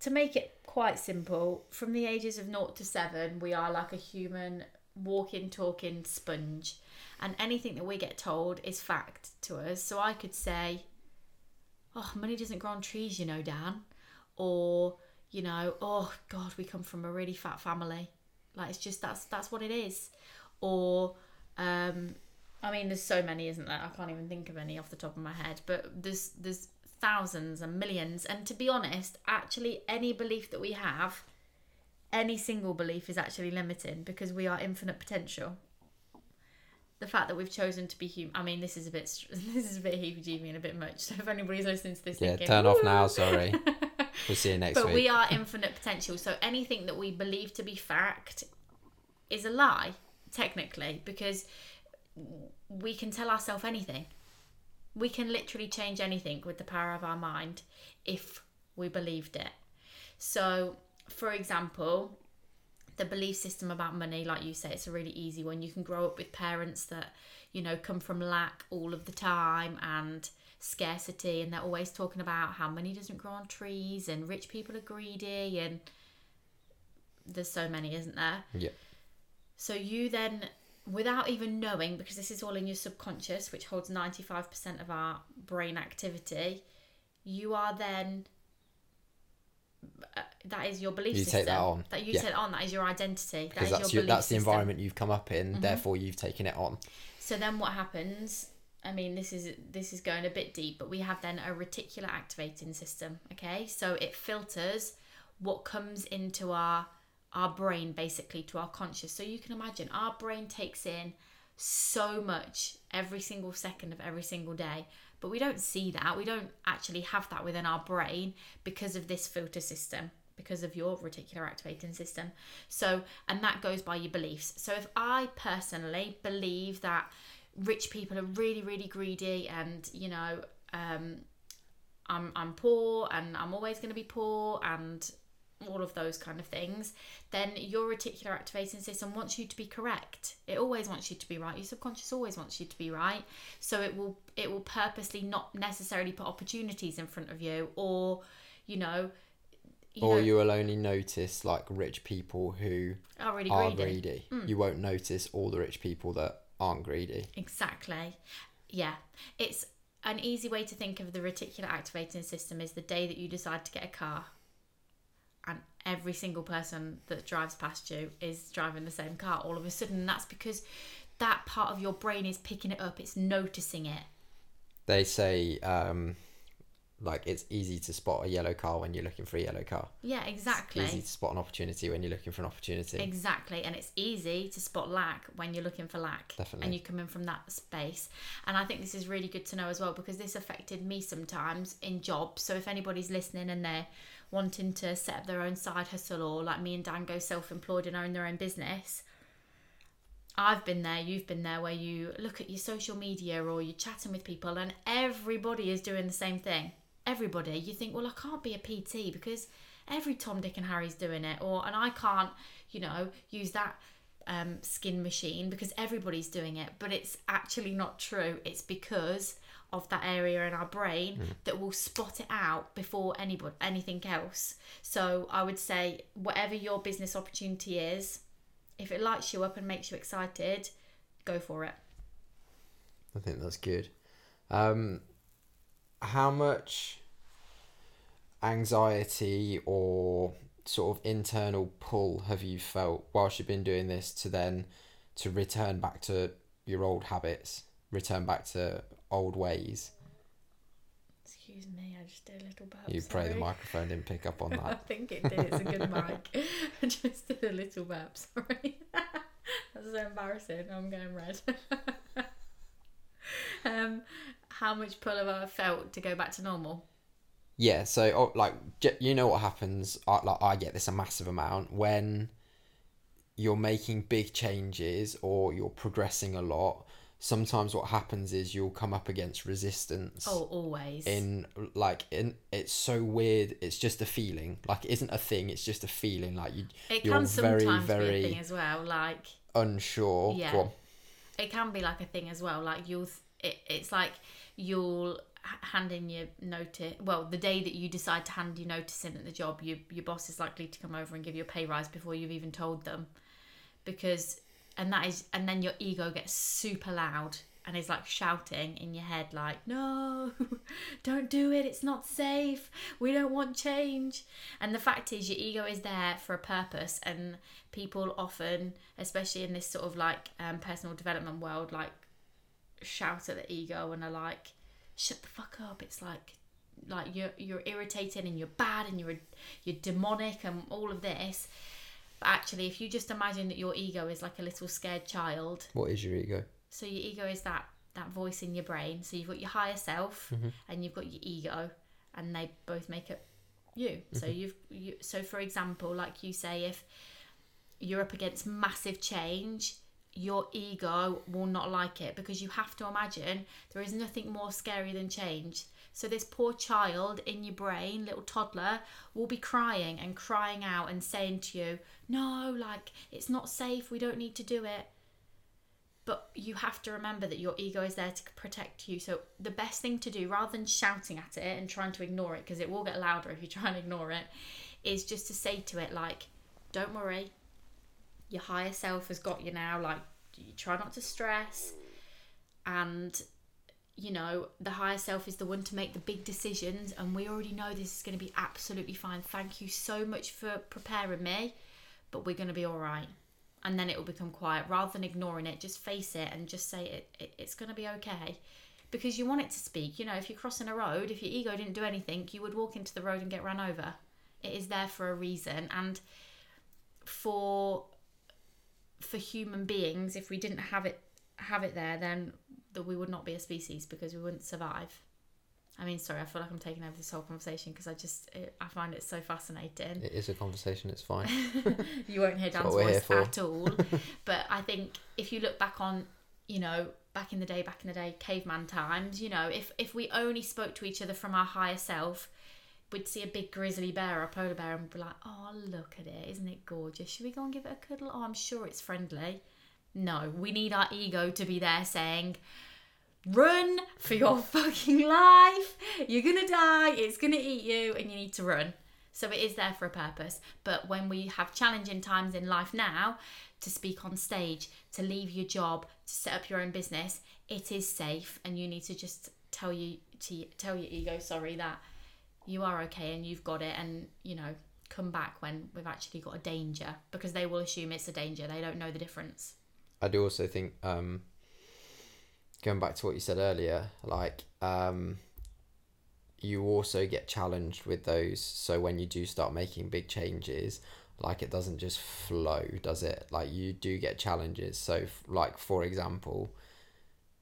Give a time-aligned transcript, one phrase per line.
[0.00, 3.92] to make it quite simple, from the ages of 0 to 7, we are like
[3.92, 4.64] a human
[5.04, 6.76] walking, talking sponge.
[7.20, 9.82] And anything that we get told is fact to us.
[9.82, 10.84] So, I could say,
[11.96, 13.82] Oh, money doesn't grow on trees, you know, Dan.
[14.36, 14.96] Or,
[15.30, 18.08] you know, oh, God, we come from a really fat family.
[18.54, 20.10] Like, it's just that's that's what it is.
[20.60, 21.14] Or,
[21.58, 22.14] um,
[22.62, 23.80] I mean, there's so many, isn't there?
[23.82, 25.60] I can't even think of any off the top of my head.
[25.66, 26.68] But there's there's
[27.00, 28.24] thousands and millions.
[28.24, 31.24] And to be honest, actually, any belief that we have,
[32.12, 35.56] any single belief is actually limiting because we are infinite potential.
[36.98, 38.36] The fact that we've chosen to be human.
[38.36, 40.96] I mean, this is a bit this is a bit heebie-jeebie and a bit much.
[41.04, 43.06] So if anybody's listening to this, Yeah, thinking, turn off now.
[43.06, 43.54] Sorry.
[44.28, 44.94] We'll see you next but week.
[44.94, 46.18] we are infinite potential.
[46.18, 48.44] So anything that we believe to be fact
[49.30, 49.94] is a lie,
[50.30, 51.46] technically, because
[52.68, 54.06] we can tell ourselves anything.
[54.94, 57.62] We can literally change anything with the power of our mind
[58.04, 58.42] if
[58.76, 59.50] we believed it.
[60.18, 60.76] So,
[61.12, 62.18] for example,
[62.96, 65.62] the belief system about money, like you say, it's a really easy one.
[65.62, 67.14] You can grow up with parents that,
[67.52, 72.20] you know, come from lack all of the time and scarcity, and they're always talking
[72.20, 75.80] about how money doesn't grow on trees and rich people are greedy, and
[77.26, 78.44] there's so many, isn't there?
[78.52, 78.70] Yeah.
[79.56, 80.44] So you then,
[80.86, 85.20] without even knowing, because this is all in your subconscious, which holds 95% of our
[85.46, 86.62] brain activity,
[87.24, 88.26] you are then.
[90.46, 91.38] That is your belief You system.
[91.40, 91.84] take that on.
[91.90, 92.22] That you Yeah.
[92.22, 92.52] take on.
[92.52, 93.48] That is your identity.
[93.48, 94.42] Because is that's your your, belief that's the system.
[94.42, 94.48] Mm-hmm.
[94.50, 95.60] environment you've come up in.
[95.60, 96.78] Therefore, you've taken it on.
[97.18, 98.46] So then what happens?
[98.82, 101.52] I mean, this is this is going a bit deep, but we have then a
[101.52, 103.20] reticular activating system.
[103.32, 104.94] Okay, so it filters
[105.38, 106.86] what comes into our
[107.32, 109.12] our brain basically to our conscious.
[109.12, 111.12] So you can imagine our brain takes in
[111.56, 114.86] so much every single second of every single day,
[115.20, 116.16] but we don't see that.
[116.16, 120.74] We don't actually have that within our brain because of this filter system because of
[120.74, 122.32] your reticular activating system.
[122.68, 124.54] So, and that goes by your beliefs.
[124.56, 127.10] So, if I personally believe that
[127.56, 130.40] rich people are really, really greedy and, you know,
[130.72, 131.16] um,
[132.06, 135.08] I'm, I'm poor and I'm always going to be poor and
[135.68, 136.94] all of those kind of things,
[137.30, 140.36] then your reticular activating system wants you to be correct.
[140.46, 141.56] It always wants you to be right.
[141.56, 143.22] Your subconscious always wants you to be right.
[143.60, 148.22] So it will it will purposely not necessarily put opportunities in front of you or,
[148.66, 149.10] you know,
[149.94, 154.00] you or know, you will only notice like rich people who are really are greedy.
[154.00, 154.26] greedy.
[154.30, 154.46] Hmm.
[154.46, 157.26] You won't notice all the rich people that aren't greedy.
[157.36, 158.16] Exactly.
[158.70, 158.94] Yeah.
[159.38, 159.66] It's
[160.04, 163.28] an easy way to think of the reticular activating system is the day that you
[163.28, 164.24] decide to get a car
[165.90, 169.70] every single person that drives past you is driving the same car all of a
[169.70, 170.06] sudden.
[170.06, 170.62] That's because
[171.18, 174.02] that part of your brain is picking it up, it's noticing it.
[174.86, 176.16] They say um,
[177.02, 179.88] like it's easy to spot a yellow car when you're looking for a yellow car.
[180.02, 180.84] Yeah, exactly.
[180.84, 182.98] Easy to spot an opportunity when you're looking for an opportunity.
[182.98, 186.66] Exactly, and it's easy to spot lack when you're looking for lack, Definitely.
[186.66, 188.08] and you come in from that space.
[188.46, 191.00] And I think this is really good to know as well because this affected me
[191.00, 192.42] sometimes in jobs.
[192.42, 193.86] So if anybody's listening and they're
[194.30, 197.86] wanting to set up their own side hustle, or like me and Dan go self-employed
[197.86, 199.02] and own their own business,
[200.36, 203.74] I've been there, you've been there, where you look at your social media or you're
[203.74, 206.72] chatting with people, and everybody is doing the same thing.
[207.06, 209.48] Everybody, you think, well, I can't be a PT because
[209.88, 212.30] every Tom, Dick, and Harry's doing it, or and I can't,
[212.70, 213.74] you know, use that
[214.26, 216.70] um, skin machine because everybody's doing it.
[216.78, 218.38] But it's actually not true.
[218.44, 219.34] It's because
[219.72, 224.54] of that area in our brain that will spot it out before anybody anything else.
[224.82, 228.20] So I would say whatever your business opportunity is,
[228.78, 230.70] if it lights you up and makes you excited,
[231.24, 231.74] go for it.
[233.14, 233.88] I think that's good.
[234.50, 235.00] Um,
[236.02, 237.00] how much
[238.42, 240.32] anxiety or
[240.64, 244.64] sort of internal pull have you felt whilst you've been doing this to then
[245.16, 246.30] to return back to
[246.64, 249.92] your old habits, return back to old ways?
[251.24, 252.80] Excuse me, I just did a little burp.
[252.88, 254.64] You pray the microphone didn't pick up on that.
[254.64, 255.38] I think it did.
[255.38, 256.44] It's a good mic.
[256.82, 258.16] I just did a little burp.
[258.16, 258.78] Sorry.
[259.74, 260.64] That's so embarrassing.
[260.72, 261.40] I'm going red.
[263.64, 264.02] um,
[264.48, 266.84] how much pull have I felt to go back to normal?
[267.56, 268.54] Yeah, so oh, like
[269.00, 269.98] you know what happens?
[270.08, 272.30] I, like I get this a massive amount when
[273.36, 276.86] you're making big changes or you're progressing a lot.
[277.22, 280.26] Sometimes what happens is you'll come up against resistance.
[280.26, 281.06] Oh, always.
[281.06, 283.56] In like in it's so weird.
[283.60, 284.56] It's just a feeling.
[284.66, 285.50] Like it isn't a thing.
[285.50, 286.34] It's just a feeling.
[286.34, 288.82] Like you it you're can very sometimes be a very thing as well.
[288.82, 290.34] Like unsure.
[290.34, 290.68] Yeah.
[291.38, 292.62] It can be like a thing as well.
[292.62, 293.08] Like you'll,
[293.44, 294.12] it, it's like
[294.56, 296.94] you'll hand in your notice.
[297.02, 299.76] Well, the day that you decide to hand your notice in at the job, your
[299.90, 302.30] your boss is likely to come over and give you a pay rise before you've
[302.30, 303.06] even told them,
[303.84, 304.40] because
[304.76, 308.94] and that is and then your ego gets super loud and is like shouting in
[308.94, 310.32] your head like no
[311.02, 314.24] don't do it it's not safe we don't want change
[314.60, 317.36] and the fact is your ego is there for a purpose and
[317.70, 321.90] people often especially in this sort of like um, personal development world like
[322.82, 324.52] shout at the ego and are like,
[324.96, 326.34] "Shut the fuck up!" It's like,
[326.88, 329.16] like you're you're irritating and you're bad and you're
[329.64, 331.48] you're demonic and all of this.
[332.20, 335.66] But actually, if you just imagine that your ego is like a little scared child,
[335.72, 336.44] What is your ego?
[336.68, 339.02] so your ego is that that voice in your brain.
[339.02, 340.48] So you've got your higher self mm-hmm.
[340.68, 341.70] and you've got your ego,
[342.14, 343.20] and they both make up
[343.74, 344.02] you.
[344.12, 344.38] So mm-hmm.
[344.38, 344.94] you've you.
[345.00, 346.84] So for example, like you say, if
[347.80, 349.76] you're up against massive change,
[350.14, 354.52] your ego will not like it because you have to imagine there is nothing more
[354.52, 355.64] scary than change.
[355.92, 358.80] So this poor child in your brain, little toddler,
[359.14, 363.90] will be crying and crying out and saying to you, "No, like it's not safe.
[363.90, 364.88] We don't need to do it."
[366.04, 368.98] But you have to remember that your ego is there to protect you.
[368.98, 372.34] So the best thing to do, rather than shouting at it and trying to ignore
[372.34, 374.26] it, because it will get louder if you try and ignore it,
[374.82, 376.28] is just to say to it like,
[376.72, 377.32] "Don't worry,
[378.28, 379.78] your higher self has got you now.
[379.80, 380.00] Like,
[380.36, 381.74] you try not to stress,
[382.64, 383.22] and
[384.00, 386.92] you know the higher self is the one to make the big decisions.
[386.92, 389.22] And we already know this is going to be absolutely fine.
[389.22, 391.54] Thank you so much for preparing me,
[392.10, 393.08] but we're going to be all right."
[393.62, 395.60] And then it will become quiet rather than ignoring it.
[395.60, 398.38] Just face it and just say it, it it's going to be okay
[398.90, 399.98] because you want it to speak.
[399.98, 402.54] You know, if you're crossing a road, if your ego didn't do anything, you would
[402.54, 403.94] walk into the road and get run over.
[404.42, 406.00] It is there for a reason, and
[407.04, 407.84] for
[409.00, 411.00] for human beings, if we didn't have it
[411.36, 412.32] have it there, then
[412.72, 415.00] that we would not be a species because we wouldn't survive.
[415.78, 418.28] I mean, sorry, I feel like I'm taking over this whole conversation because I just
[418.34, 420.02] it, I find it so fascinating.
[420.02, 420.90] It is a conversation.
[420.90, 421.28] It's fine.
[422.06, 423.68] you won't hear Dan's what we're here voice at all.
[424.26, 426.06] but I think if you look back on,
[426.48, 429.72] you know, back in the day, back in the day, caveman times, you know, if
[429.78, 432.28] if we only spoke to each other from our higher self,
[432.92, 435.96] we'd see a big grizzly bear or a polar bear and be like, oh, look
[435.98, 437.08] at it, isn't it gorgeous?
[437.08, 438.10] Should we go and give it a cuddle?
[438.12, 439.40] Oh, I'm sure it's friendly.
[439.94, 442.36] No, we need our ego to be there saying,
[443.26, 445.76] run for your fucking life.
[446.08, 448.72] You're gonna die, it's gonna eat you, and you need to run.
[449.12, 450.40] So it is there for a purpose.
[450.64, 453.18] But when we have challenging times in life now,
[453.60, 457.70] to speak on stage, to leave your job, to set up your own business, it
[457.70, 461.78] is safe, and you need to just tell you to tell your ego, sorry, that
[462.46, 464.54] you are okay and you've got it, and you know
[464.88, 468.46] come back when we've actually got a danger because they will assume it's a danger.
[468.46, 469.54] They don't know the difference.
[470.02, 471.22] I do also think um,
[472.62, 475.18] going back to what you said earlier, like um,
[476.40, 478.40] you also get challenged with those.
[478.40, 480.80] So when you do start making big changes,
[481.18, 483.26] like it doesn't just flow, does it?
[483.30, 484.78] Like you do get challenges.
[484.78, 486.50] So f- like for example,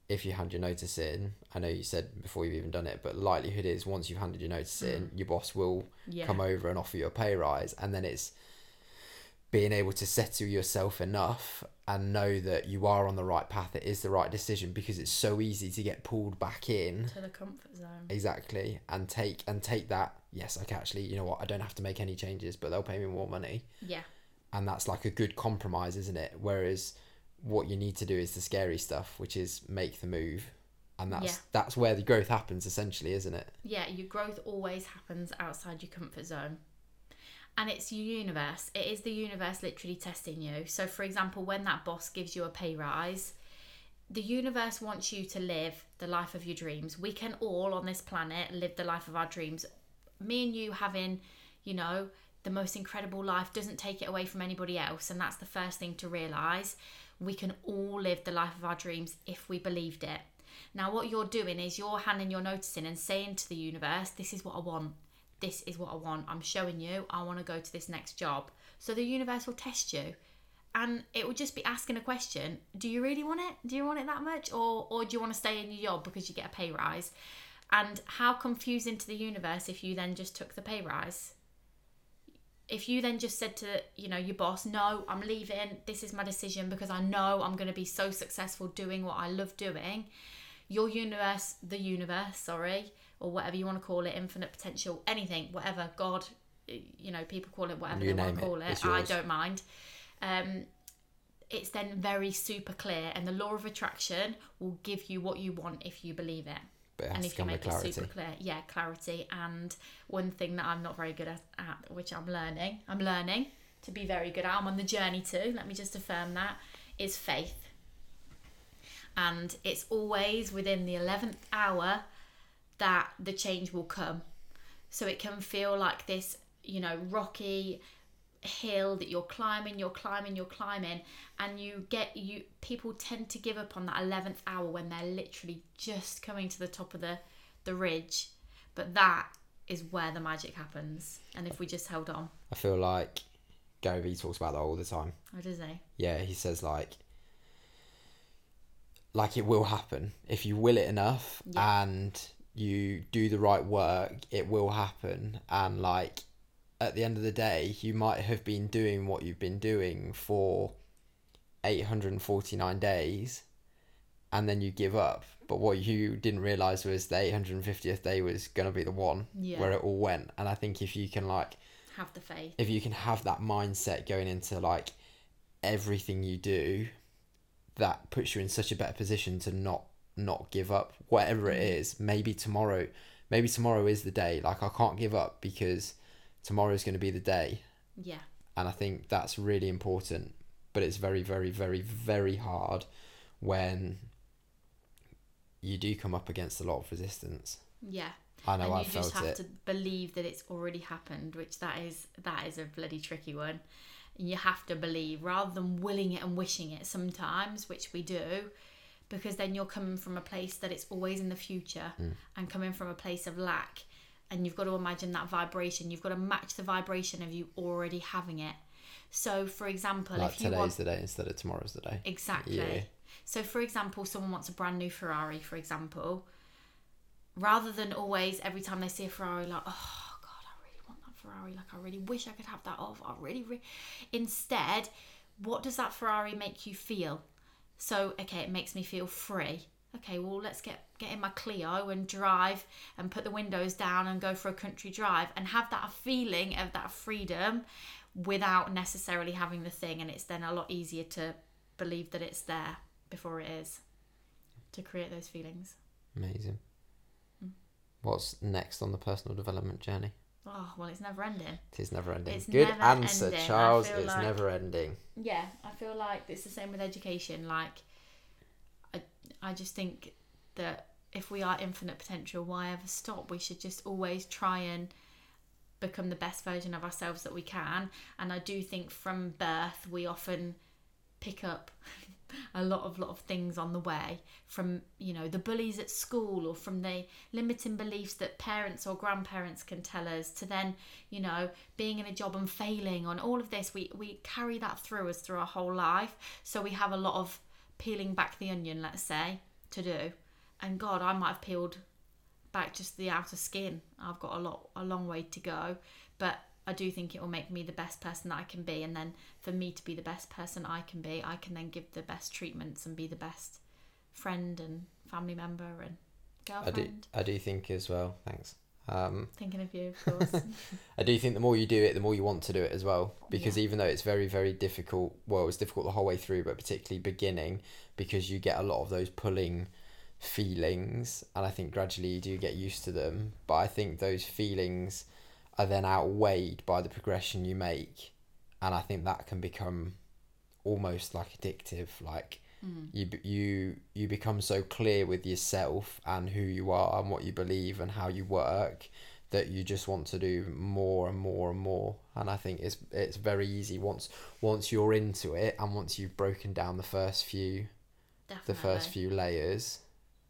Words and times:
if 0.09 0.25
you 0.25 0.33
hand 0.33 0.51
your 0.51 0.61
notice 0.61 0.97
in, 0.97 1.33
I 1.53 1.59
know 1.59 1.67
you 1.69 1.83
said 1.83 2.21
before 2.21 2.43
you've 2.43 2.55
even 2.55 2.71
done 2.71 2.87
it, 2.87 2.99
but 3.03 3.15
likelihood 3.15 3.65
is 3.65 3.85
once 3.85 4.09
you've 4.09 4.19
handed 4.19 4.41
your 4.41 4.49
notice 4.49 4.81
in, 4.81 5.11
your 5.15 5.27
boss 5.27 5.55
will 5.55 5.85
Yeah. 6.07 6.25
come 6.25 6.41
over 6.41 6.67
and 6.69 6.77
offer 6.79 6.97
you 6.97 7.05
a 7.05 7.11
pay 7.11 7.35
rise 7.35 7.73
and 7.79 7.93
then 7.93 8.03
it's 8.03 8.31
being 9.51 9.71
able 9.71 9.91
to 9.93 10.05
settle 10.05 10.47
yourself 10.47 11.01
enough 11.01 11.63
and 11.87 12.13
know 12.13 12.39
that 12.39 12.67
you 12.67 12.85
are 12.85 13.07
on 13.07 13.15
the 13.15 13.23
right 13.23 13.49
path 13.49 13.75
it 13.75 13.83
is 13.83 14.01
the 14.01 14.09
right 14.09 14.29
decision 14.29 14.71
because 14.73 14.99
it's 14.99 15.11
so 15.11 15.41
easy 15.41 15.71
to 15.71 15.81
get 15.81 16.03
pulled 16.03 16.37
back 16.39 16.69
in 16.69 17.07
to 17.07 17.21
the 17.21 17.29
comfort 17.29 17.75
zone. 17.75 18.05
exactly 18.09 18.79
and 18.89 19.09
take 19.09 19.43
and 19.47 19.63
take 19.63 19.87
that 19.89 20.13
yes 20.31 20.57
okay 20.61 20.75
actually 20.75 21.01
you 21.01 21.15
know 21.15 21.23
what 21.23 21.41
i 21.41 21.45
don't 21.45 21.61
have 21.61 21.73
to 21.73 21.81
make 21.81 21.99
any 21.99 22.15
changes 22.15 22.55
but 22.55 22.69
they'll 22.69 22.83
pay 22.83 22.99
me 22.99 23.05
more 23.07 23.27
money 23.27 23.63
Yeah. 23.81 24.01
and 24.53 24.67
that's 24.67 24.87
like 24.87 25.05
a 25.05 25.09
good 25.09 25.35
compromise 25.35 25.95
isn't 25.97 26.17
it 26.17 26.33
whereas 26.39 26.93
what 27.41 27.67
you 27.67 27.75
need 27.75 27.95
to 27.97 28.05
do 28.05 28.17
is 28.17 28.33
the 28.35 28.41
scary 28.41 28.77
stuff 28.77 29.15
which 29.17 29.35
is 29.35 29.61
make 29.67 29.99
the 30.01 30.07
move 30.07 30.43
and 30.99 31.11
that's 31.11 31.25
Yeah. 31.25 31.35
that's 31.53 31.75
where 31.77 31.95
the 31.95 32.03
growth 32.03 32.27
happens 32.27 32.65
essentially 32.67 33.13
isn't 33.13 33.33
it 33.33 33.47
Yeah, 33.63 33.87
your 33.87 34.05
growth 34.07 34.39
always 34.45 34.85
happens 34.85 35.31
outside 35.39 35.81
your 35.81 35.89
comfort 35.89 36.25
zone. 36.25 36.57
And 37.59 37.69
it's 37.69 37.91
your 37.91 38.05
universe. 38.05 38.71
It 38.73 38.85
is 38.85 39.01
the 39.01 39.11
universe 39.11 39.61
literally 39.61 39.97
testing 39.97 40.41
you. 40.41 40.63
So, 40.65 40.87
for 40.87 41.03
example, 41.03 41.43
when 41.43 41.65
that 41.65 41.83
boss 41.83 42.07
gives 42.07 42.33
you 42.33 42.45
a 42.45 42.49
pay 42.49 42.77
rise, 42.77 43.33
the 44.09 44.21
universe 44.21 44.79
wants 44.79 45.11
you 45.11 45.25
to 45.25 45.41
live 45.41 45.83
the 45.97 46.07
life 46.07 46.35
of 46.35 46.45
your 46.45 46.55
dreams. 46.55 46.97
We 46.97 47.11
can 47.11 47.35
all 47.41 47.73
on 47.73 47.85
this 47.85 47.99
planet 47.99 48.53
live 48.53 48.77
the 48.77 48.85
life 48.85 49.09
of 49.09 49.17
our 49.17 49.25
dreams. 49.25 49.65
Me 50.21 50.45
and 50.45 50.55
you 50.55 50.71
having, 50.71 51.19
you 51.65 51.73
know, 51.73 52.07
the 52.43 52.49
most 52.49 52.77
incredible 52.77 53.21
life 53.21 53.51
doesn't 53.51 53.77
take 53.77 54.01
it 54.01 54.07
away 54.07 54.23
from 54.23 54.41
anybody 54.41 54.79
else. 54.79 55.11
And 55.11 55.19
that's 55.19 55.35
the 55.35 55.45
first 55.45 55.79
thing 55.79 55.95
to 55.95 56.07
realize. 56.07 56.77
We 57.19 57.33
can 57.33 57.51
all 57.63 57.99
live 57.99 58.23
the 58.23 58.31
life 58.31 58.55
of 58.57 58.63
our 58.63 58.75
dreams 58.75 59.17
if 59.27 59.49
we 59.49 59.59
believed 59.59 60.05
it. 60.05 60.21
Now, 60.73 60.93
what 60.93 61.09
you're 61.09 61.25
doing 61.25 61.59
is 61.59 61.77
you're 61.77 61.99
handing 61.99 62.31
your 62.31 62.39
notice 62.39 62.77
in 62.77 62.85
and 62.85 62.97
saying 62.97 63.35
to 63.35 63.49
the 63.49 63.55
universe, 63.55 64.11
This 64.11 64.31
is 64.31 64.45
what 64.45 64.55
I 64.55 64.59
want. 64.59 64.93
This 65.39 65.61
is 65.63 65.77
what 65.77 65.91
I 65.91 65.95
want. 65.95 66.25
I'm 66.27 66.41
showing 66.41 66.79
you, 66.79 67.05
I 67.09 67.23
want 67.23 67.37
to 67.39 67.43
go 67.43 67.59
to 67.59 67.71
this 67.71 67.89
next 67.89 68.13
job. 68.13 68.51
So 68.79 68.93
the 68.93 69.03
universe 69.03 69.47
will 69.47 69.53
test 69.53 69.93
you. 69.93 70.15
And 70.75 71.03
it 71.13 71.25
will 71.25 71.33
just 71.33 71.55
be 71.55 71.65
asking 71.65 71.97
a 71.97 72.01
question 72.01 72.59
Do 72.77 72.87
you 72.87 73.01
really 73.01 73.23
want 73.23 73.41
it? 73.41 73.55
Do 73.67 73.75
you 73.75 73.85
want 73.85 73.99
it 73.99 74.05
that 74.07 74.23
much? 74.23 74.53
Or, 74.53 74.87
or 74.89 75.03
do 75.03 75.15
you 75.15 75.19
want 75.19 75.33
to 75.33 75.39
stay 75.39 75.59
in 75.59 75.71
your 75.71 75.91
job 75.91 76.03
because 76.03 76.29
you 76.29 76.35
get 76.35 76.45
a 76.45 76.49
pay 76.49 76.71
rise? 76.71 77.11
And 77.71 78.01
how 78.05 78.33
confusing 78.33 78.97
to 78.97 79.07
the 79.07 79.15
universe 79.15 79.69
if 79.69 79.83
you 79.83 79.95
then 79.95 80.15
just 80.15 80.35
took 80.35 80.55
the 80.55 80.61
pay 80.61 80.81
rise? 80.81 81.33
if 82.69 82.87
you 82.87 83.01
then 83.01 83.17
just 83.17 83.37
said 83.39 83.57
to 83.57 83.65
you 83.95 84.07
know 84.07 84.17
your 84.17 84.35
boss 84.35 84.65
no 84.65 85.03
i'm 85.07 85.21
leaving 85.21 85.77
this 85.85 86.03
is 86.03 86.13
my 86.13 86.23
decision 86.23 86.69
because 86.69 86.89
i 86.89 87.01
know 87.01 87.41
i'm 87.43 87.55
going 87.55 87.67
to 87.67 87.73
be 87.73 87.85
so 87.85 88.11
successful 88.11 88.67
doing 88.67 89.03
what 89.03 89.17
i 89.17 89.27
love 89.27 89.55
doing 89.57 90.05
your 90.67 90.87
universe 90.87 91.55
the 91.67 91.79
universe 91.79 92.37
sorry 92.37 92.93
or 93.19 93.31
whatever 93.31 93.55
you 93.55 93.65
want 93.65 93.79
to 93.79 93.85
call 93.85 94.05
it 94.05 94.13
infinite 94.15 94.51
potential 94.51 95.03
anything 95.07 95.47
whatever 95.51 95.89
god 95.95 96.25
you 96.67 97.11
know 97.11 97.23
people 97.23 97.51
call 97.55 97.69
it 97.69 97.77
whatever 97.79 98.03
You 98.03 98.13
they 98.13 98.21
want 98.21 98.35
to 98.35 98.45
call 98.45 98.61
it, 98.61 98.85
i 98.85 99.01
don't 99.01 99.27
mind. 99.27 99.61
Um 100.21 100.65
it's 101.49 101.69
then 101.69 101.99
very 101.99 102.31
super 102.31 102.73
clear 102.73 103.11
and 103.15 103.27
the 103.27 103.31
law 103.31 103.55
of 103.55 103.65
attraction 103.65 104.35
will 104.59 104.77
give 104.83 105.09
you 105.09 105.19
what 105.19 105.39
you 105.39 105.51
want 105.51 105.81
if 105.83 106.05
you 106.05 106.13
believe 106.13 106.45
it. 106.45 106.59
But 106.97 107.05
it 107.05 107.07
has 107.09 107.15
and 107.15 107.25
if 107.25 107.39
you 107.39 107.45
make 107.45 107.65
it 107.65 107.93
super 107.93 108.07
clear 108.07 108.27
yeah 108.39 108.61
clarity. 108.67 109.27
And 109.31 109.75
one 110.07 110.31
thing 110.31 110.55
that 110.57 110.65
i'm 110.65 110.83
not 110.83 110.95
very 110.95 111.13
good 111.13 111.27
at, 111.27 111.41
at 111.57 111.91
which 111.91 112.13
i'm 112.13 112.27
learning 112.27 112.79
i'm 112.87 112.99
learning 112.99 113.47
to 113.81 113.91
be 113.91 114.05
very 114.05 114.29
good 114.29 114.45
at 114.45 114.53
i'm 114.53 114.67
on 114.67 114.77
the 114.77 114.83
journey 114.83 115.21
to 115.21 115.53
let 115.55 115.67
me 115.67 115.73
just 115.73 115.95
affirm 115.95 116.33
that 116.35 116.57
is 116.99 117.17
faith. 117.17 117.55
And 119.17 119.55
it's 119.63 119.85
always 119.89 120.51
within 120.51 120.85
the 120.85 120.95
11th 120.95 121.35
hour 121.51 122.01
that 122.79 123.09
the 123.19 123.33
change 123.33 123.71
will 123.71 123.83
come 123.83 124.21
so 124.89 125.05
it 125.05 125.19
can 125.19 125.39
feel 125.39 125.77
like 125.77 126.05
this 126.07 126.37
you 126.63 126.79
know 126.81 126.97
rocky 127.09 127.81
hill 128.41 128.95
that 128.95 129.09
you're 129.09 129.21
climbing, 129.23 129.77
you're 129.77 129.89
climbing, 129.89 130.33
you're 130.33 130.45
climbing, 130.45 131.01
and 131.39 131.59
you 131.59 131.85
get 131.89 132.15
you 132.15 132.41
people 132.61 132.93
tend 132.93 133.27
to 133.29 133.37
give 133.37 133.57
up 133.57 133.75
on 133.75 133.85
that 133.85 133.97
11th 133.97 134.37
hour 134.47 134.65
when 134.65 134.87
they're 134.89 135.03
literally 135.11 135.61
just 135.77 136.21
coming 136.21 136.47
to 136.47 136.57
the 136.57 136.67
top 136.67 136.93
of 136.93 137.01
the 137.01 137.19
the 137.65 137.75
ridge. 137.75 138.29
But 138.75 138.93
that 138.93 139.27
is 139.67 139.83
where 139.91 140.11
the 140.13 140.21
magic 140.21 140.55
happens. 140.55 141.19
And 141.35 141.47
if 141.47 141.59
we 141.59 141.65
just 141.65 141.87
held 141.89 142.09
on, 142.09 142.29
I 142.51 142.55
feel 142.55 142.77
like 142.77 143.19
Gary 143.81 143.99
Vee 144.01 144.15
talks 144.15 144.37
about 144.37 144.53
that 144.53 144.59
all 144.59 144.75
the 144.77 144.85
time. 144.85 145.11
what 145.33 145.43
does 145.43 145.57
he? 145.57 145.79
Yeah, 145.97 146.17
he 146.19 146.33
says 146.33 146.63
like 146.63 146.95
like 149.13 149.37
it 149.37 149.45
will 149.45 149.63
happen 149.63 150.11
if 150.27 150.45
you 150.45 150.55
will 150.55 150.77
it 150.77 150.87
enough 150.87 151.41
Yeah. 151.45 151.81
and 151.83 152.21
you 152.59 153.03
do 153.11 153.29
the 153.29 153.39
right 153.39 153.63
work, 153.63 154.13
it 154.31 154.47
will 154.47 154.69
happen 154.69 155.39
and 155.49 155.81
like 155.81 156.21
at 156.81 156.95
the 156.95 157.03
end 157.03 157.17
of 157.17 157.23
the 157.23 157.31
day, 157.31 157.75
you 157.81 157.93
might 157.93 158.19
have 158.21 158.43
been 158.45 158.67
doing 158.67 159.05
what 159.05 159.21
you've 159.23 159.39
been 159.39 159.59
doing 159.59 160.13
for 160.13 160.71
849 161.63 162.79
days 162.79 163.43
and 164.31 164.47
then 164.47 164.61
you 164.61 164.71
give 164.71 164.95
up. 164.95 165.23
But 165.47 165.59
what 165.59 165.79
you 165.79 166.15
didn't 166.15 166.41
realize 166.41 166.85
was 166.85 167.07
the 167.07 167.15
850th 167.15 168.03
day 168.03 168.21
was 168.21 168.47
going 168.47 168.67
to 168.67 168.75
be 168.75 168.83
the 168.83 168.91
one 168.91 169.27
Yeah. 169.37 169.59
where 169.59 169.71
it 169.71 169.83
all 169.83 169.97
went. 169.97 170.29
And 170.37 170.47
I 170.47 170.53
think 170.53 170.81
if 170.81 170.95
you 170.95 171.09
can 171.09 171.27
like 171.27 171.57
Have 171.97 172.13
the 172.13 172.21
faith. 172.21 172.53
if 172.57 172.69
you 172.69 172.79
can 172.79 172.91
have 172.91 173.23
that 173.23 173.41
mindset 173.41 174.07
going 174.07 174.27
into 174.27 174.59
like 174.59 174.91
everything 175.63 176.23
you 176.23 176.37
do 176.37 176.87
that 177.75 178.09
puts 178.09 178.35
you 178.35 178.41
in 178.41 178.49
such 178.49 178.71
a 178.71 178.75
better 178.75 178.93
position 178.93 179.39
to 179.39 179.51
not 179.53 179.83
not 180.25 180.51
give 180.51 180.71
up 180.71 180.93
whatever 181.07 181.49
it 181.49 181.59
mm. 181.59 181.79
is. 181.79 181.99
Maybe 181.99 182.33
tomorrow 182.33 182.87
maybe 183.29 183.47
tomorrow 183.47 183.85
is 183.87 184.03
the 184.03 184.11
day. 184.11 184.41
Like 184.43 184.61
i 184.63 184.69
can't 184.69 184.97
give 184.97 185.15
up 185.15 185.41
because 185.41 185.93
tomorrow 186.43 186.73
is 186.73 186.83
going 186.83 186.93
to 186.93 186.99
be 186.99 187.11
the 187.11 187.19
day. 187.19 187.61
Yeah. 188.01 188.23
and 188.55 188.67
i 188.67 188.71
think 188.71 189.09
that's 189.09 189.37
really 189.37 189.67
important 189.67 190.33
but 190.73 190.83
it's 190.83 190.97
very 190.97 191.21
very 191.21 191.49
very 191.49 191.81
very 191.81 192.37
hard 192.37 192.85
when 193.39 193.97
you 195.61 195.77
do 195.77 195.93
come 195.95 196.15
up 196.15 196.29
against 196.29 196.61
a 196.61 196.63
lot 196.63 196.79
of 196.79 196.91
resistance. 196.91 197.57
Yeah. 197.81 198.09
i 198.47 198.55
know 198.55 198.65
and 198.65 198.73
i've 198.73 198.85
you 198.85 198.91
felt 198.91 199.05
just 199.05 199.15
have 199.15 199.25
it. 199.25 199.35
to 199.37 199.45
believe 199.65 200.15
that 200.15 200.25
it's 200.25 200.43
already 200.49 200.79
happened 200.79 201.35
which 201.35 201.59
that 201.59 201.79
is 201.79 202.07
that 202.23 202.47
is 202.47 202.57
a 202.57 202.65
bloody 202.65 202.99
tricky 202.99 203.35
one. 203.35 203.59
You 204.17 204.35
have 204.35 204.65
to 204.65 204.75
believe 204.75 205.23
rather 205.23 205.51
than 205.53 205.81
willing 205.81 206.11
it 206.11 206.23
and 206.23 206.35
wishing 206.35 206.71
it 206.71 206.85
sometimes 206.85 207.69
which 207.69 207.93
we 207.93 208.01
do 208.01 208.51
because 209.09 209.35
then 209.35 209.53
you're 209.55 209.65
coming 209.65 209.97
from 209.97 210.17
a 210.17 210.21
place 210.21 210.55
that 210.57 210.71
it's 210.71 210.85
always 210.89 211.19
in 211.19 211.29
the 211.29 211.35
future 211.35 211.93
Hmm. 211.97 212.11
and 212.37 212.49
coming 212.49 212.73
from 212.73 212.87
a 212.87 212.93
place 212.93 213.27
of 213.27 213.37
lack 213.37 213.83
and 214.31 214.45
you've 214.45 214.55
got 214.55 214.65
to 214.65 214.75
imagine 214.75 215.11
that 215.13 215.27
vibration 215.27 215.89
you've 215.91 216.01
got 216.01 216.09
to 216.09 216.15
match 216.15 216.53
the 216.55 216.63
vibration 216.63 217.21
of 217.23 217.31
you 217.33 217.47
already 217.57 217.99
having 217.99 218.39
it 218.39 218.55
so 219.11 219.45
for 219.47 219.67
example 219.67 220.17
like 220.17 220.33
if 220.33 220.41
you 220.41 220.45
today's 220.45 220.59
want 220.59 220.77
the 220.77 220.83
day 220.85 220.97
instead 221.01 221.27
of 221.27 221.35
tomorrow's 221.35 221.73
the 221.73 221.81
day 221.81 221.99
Exactly. 222.05 222.57
Yeah. 222.57 222.81
So, 223.25 223.41
for 223.43 223.59
example, 223.61 224.05
someone 224.05 224.31
wants 224.31 224.49
a 224.49 224.51
brand 224.51 224.77
new 224.79 224.89
Ferrari, 224.89 225.39
for 225.39 225.55
example, 225.55 226.25
rather 227.35 227.71
than 227.71 227.93
always 227.93 228.39
every 228.41 228.61
time 228.61 228.81
they 228.81 228.87
see 228.87 229.05
a 229.05 229.09
Ferrari, 229.09 229.45
like, 229.45 229.61
oh 229.65 230.17
God, 230.21 230.43
I 230.45 230.53
really 230.63 230.79
want 230.87 230.99
that 231.05 231.15
Ferrari. 231.15 231.53
Like, 231.53 231.71
I 231.73 231.77
really 231.77 231.99
wish 231.99 232.27
I 232.27 232.31
could 232.31 232.45
have 232.47 232.63
that 232.63 232.77
off. 232.79 233.01
I 233.05 233.13
really, 233.19 233.43
re-. 233.43 233.61
Instead, 234.11 234.89
what 235.43 235.63
does 235.63 235.75
that 235.77 235.93
Ferrari 235.93 236.33
make 236.33 236.65
you 236.65 236.73
feel? 236.75 237.21
So, 237.79 238.13
okay, 238.19 238.39
it 238.39 238.51
makes 238.51 238.75
me 238.75 238.83
feel 238.83 239.07
free. 239.07 239.65
Okay, 239.95 240.19
well, 240.19 240.39
let's 240.39 240.61
get 240.61 240.85
get 240.99 241.11
in 241.11 241.19
my 241.19 241.29
Clio 241.29 241.89
and 241.89 242.05
drive 242.05 242.65
and 242.97 243.09
put 243.09 243.23
the 243.23 243.31
windows 243.31 243.73
down 243.73 244.05
and 244.05 244.21
go 244.21 244.35
for 244.35 244.49
a 244.49 244.53
country 244.53 244.91
drive 244.91 245.29
and 245.35 245.47
have 245.47 245.69
that 245.71 245.91
feeling 245.91 246.55
of 246.57 246.73
that 246.73 246.91
freedom 246.91 247.63
without 248.13 248.73
necessarily 248.73 249.31
having 249.31 249.63
the 249.63 249.69
thing. 249.69 250.01
And 250.01 250.11
it's 250.11 250.25
then 250.25 250.43
a 250.43 250.53
lot 250.53 250.69
easier 250.69 251.05
to 251.05 251.33
believe 251.77 252.11
that 252.11 252.21
it's 252.21 252.41
there 252.41 252.77
before 253.09 253.39
it 253.39 253.49
is 253.49 253.79
to 254.73 254.81
create 254.81 255.09
those 255.09 255.29
feelings. 255.29 255.75
Amazing. 256.15 256.59
Mm. 257.43 257.51
What's 258.01 258.39
next 258.41 258.81
on 258.81 258.91
the 258.91 258.97
personal 258.97 259.35
development 259.35 259.79
journey? 259.79 260.11
Oh, 260.45 260.73
well, 260.77 260.89
it's 260.89 261.01
never 261.01 261.23
ending. 261.23 261.59
It 261.73 261.79
is 261.79 261.91
never 261.91 262.11
ending. 262.13 262.35
It's 262.35 262.47
Good 262.47 262.69
never 262.69 262.81
answer, 262.81 263.25
ending. 263.25 263.45
Charles. 263.45 263.89
It's 263.89 264.07
like- 264.07 264.23
never 264.23 264.49
ending. 264.49 264.95
Yeah, 265.15 265.45
I 265.63 265.71
feel 265.71 265.95
like 265.95 266.23
it's 266.27 266.43
the 266.43 266.49
same 266.49 266.71
with 266.71 266.81
education. 266.81 267.47
Like, 267.47 267.81
I, 268.93 269.01
I 269.41 269.53
just 269.53 269.75
think 269.75 270.13
that 270.55 270.87
if 271.11 271.29
we 271.29 271.43
are 271.43 271.57
infinite 271.59 271.99
potential, 271.99 272.43
why 272.43 272.71
ever 272.71 272.81
stop? 272.87 273.29
We 273.29 273.37
should 273.39 273.59
just 273.59 273.85
always 273.85 274.25
try 274.25 274.59
and 274.59 274.87
become 275.79 276.09
the 276.09 276.15
best 276.15 276.43
version 276.43 276.73
of 276.73 276.83
ourselves 276.83 277.23
that 277.23 277.33
we 277.33 277.41
can. 277.41 277.89
And 278.17 278.31
I 278.33 278.39
do 278.39 278.61
think 278.61 278.91
from 278.91 279.33
birth, 279.37 279.87
we 279.89 280.05
often 280.05 280.55
pick 281.19 281.43
up 281.43 281.71
a 282.53 282.63
lot 282.63 282.81
of 282.83 282.99
lot 282.99 283.09
of 283.09 283.19
things 283.19 283.57
on 283.57 283.73
the 283.73 283.79
way 283.79 284.19
from 284.47 284.81
you 284.97 285.13
know 285.13 285.27
the 285.27 285.39
bullies 285.39 285.79
at 285.79 285.89
school 285.89 286.47
or 286.47 286.55
from 286.55 286.81
the 286.81 287.05
limiting 287.33 287.75
beliefs 287.75 288.13
that 288.15 288.37
parents 288.37 288.85
or 288.87 288.95
grandparents 288.95 289.63
can 289.63 289.81
tell 289.81 290.07
us 290.07 290.31
to 290.31 290.45
then 290.45 290.75
you 291.09 291.19
know 291.19 291.49
being 291.77 291.99
in 291.99 292.05
a 292.05 292.11
job 292.11 292.35
and 292.35 292.49
failing 292.49 293.05
on 293.05 293.19
all 293.19 293.39
of 293.39 293.49
this. 293.49 293.73
We 293.73 293.91
we 293.95 294.19
carry 294.23 294.57
that 294.59 294.79
through 294.79 295.09
us 295.09 295.21
through 295.21 295.39
our 295.39 295.45
whole 295.45 295.73
life. 295.73 296.15
So 296.43 296.61
we 296.61 296.71
have 296.71 296.91
a 296.91 296.97
lot 296.97 297.15
of 297.15 297.39
peeling 297.77 298.13
back 298.13 298.37
the 298.39 298.49
onion 298.49 298.81
let's 298.81 299.01
say 299.01 299.39
to 299.71 299.81
do. 299.81 300.11
And 300.61 300.77
god 300.79 301.01
i 301.01 301.13
might 301.13 301.29
have 301.29 301.41
peeled 301.41 301.77
back 302.51 302.73
just 302.73 302.97
the 302.97 303.09
outer 303.09 303.35
skin. 303.35 303.81
I've 304.01 304.19
got 304.19 304.35
a 304.35 304.39
lot 304.39 304.69
a 304.75 304.83
long 304.83 305.07
way 305.07 305.23
to 305.23 305.39
go. 305.39 305.77
But 306.17 306.35
I 306.69 306.73
do 306.73 306.91
think 306.91 307.15
it 307.15 307.21
will 307.21 307.27
make 307.27 307.49
me 307.49 307.63
the 307.63 307.71
best 307.71 307.99
person 307.99 308.29
that 308.29 308.37
I 308.37 308.43
can 308.43 308.61
be, 308.61 308.83
and 308.83 308.95
then 308.95 309.13
for 309.41 309.51
me 309.51 309.71
to 309.71 309.83
be 309.83 309.95
the 309.95 310.03
best 310.03 310.29
person 310.29 310.65
I 310.67 310.81
can 310.81 311.01
be, 311.01 311.23
I 311.25 311.35
can 311.37 311.55
then 311.55 311.69
give 311.69 311.91
the 311.93 312.03
best 312.03 312.31
treatments 312.31 312.85
and 312.85 312.95
be 312.95 313.07
the 313.07 313.15
best 313.15 313.57
friend 314.13 314.59
and 314.59 314.85
family 315.09 315.33
member 315.33 315.81
and 315.83 315.97
I 316.47 316.53
girlfriend. 316.53 317.01
do. 317.01 317.19
I 317.19 317.23
do 317.23 317.39
think 317.39 317.71
as 317.71 317.89
well. 317.89 318.17
Thanks. 318.23 318.53
Um, 318.87 319.29
Thinking 319.35 319.61
of 319.61 319.73
you, 319.73 319.89
of 319.89 320.05
course. 320.05 320.43
I 320.97 321.03
do 321.03 321.17
think 321.17 321.33
the 321.33 321.39
more 321.39 321.55
you 321.57 321.65
do 321.65 321.81
it, 321.83 321.93
the 321.95 321.99
more 321.99 322.13
you 322.13 322.23
want 322.23 322.43
to 322.43 322.53
do 322.53 322.61
it 322.61 322.71
as 322.71 322.83
well. 322.83 323.15
Because 323.31 323.57
Yeah. 323.57 323.63
even 323.63 323.79
though 323.79 323.85
it's 323.85 324.01
very, 324.03 324.27
very 324.27 324.53
difficult, 324.53 325.15
well, 325.25 325.47
it's 325.47 325.57
difficult 325.57 325.85
the 325.85 325.91
whole 325.91 326.05
way 326.05 326.17
through, 326.17 326.43
but 326.43 326.57
particularly 326.57 327.01
beginning, 327.01 327.61
because 327.97 328.29
you 328.29 328.37
get 328.37 328.59
a 328.59 328.63
lot 328.63 328.81
of 328.83 328.89
those 328.89 329.09
pulling 329.09 329.67
feelings, 330.19 331.23
and 331.35 331.45
I 331.45 331.49
think 331.49 331.71
gradually 331.71 332.09
you 332.09 332.21
do 332.21 332.37
get 332.37 332.53
used 332.55 332.83
to 332.85 332.91
them. 332.91 333.33
But 333.47 333.55
I 333.55 333.67
think 333.67 333.99
those 333.99 334.23
feelings 334.23 335.05
are 335.59 335.65
then 335.65 335.83
outweighed 335.83 336.63
by 336.65 336.81
the 336.81 336.89
progression 336.89 337.43
you 337.43 337.53
make, 337.53 338.13
and 338.61 338.73
I 338.73 338.79
think 338.79 339.03
that 339.03 339.27
can 339.27 339.41
become 339.41 339.95
almost 340.63 341.13
like 341.13 341.37
addictive. 341.37 341.89
Like 342.01 342.39
mm. 342.65 342.87
you, 342.93 343.09
you, 343.23 343.75
you 343.93 344.07
become 344.07 344.39
so 344.39 344.63
clear 344.63 345.05
with 345.05 345.25
yourself 345.25 345.99
and 346.05 346.29
who 346.29 346.41
you 346.41 346.71
are 346.71 346.99
and 346.99 347.11
what 347.11 347.25
you 347.25 347.33
believe 347.33 347.81
and 347.81 347.91
how 347.91 348.07
you 348.07 348.23
work 348.23 348.89
that 349.31 349.49
you 349.49 349.63
just 349.63 349.87
want 349.87 350.07
to 350.07 350.17
do 350.17 350.45
more 350.55 351.07
and 351.07 351.15
more 351.15 351.51
and 351.51 351.59
more 351.59 351.95
and 352.15 352.31
i 352.31 352.35
think 352.35 352.59
it's 352.61 352.77
it's 352.91 353.15
very 353.15 353.45
easy 353.45 353.77
once 353.77 354.09
once 354.41 354.71
you're 354.71 354.91
into 354.91 355.35
it 355.35 355.55
and 355.59 355.75
once 355.75 355.99
you've 355.99 356.17
broken 356.17 356.51
down 356.51 356.77
the 356.77 356.81
first 356.81 357.25
few 357.25 357.67
Definitely. 358.27 358.53
the 358.53 358.59
first 358.59 358.89
few 358.89 359.11
layers 359.11 359.81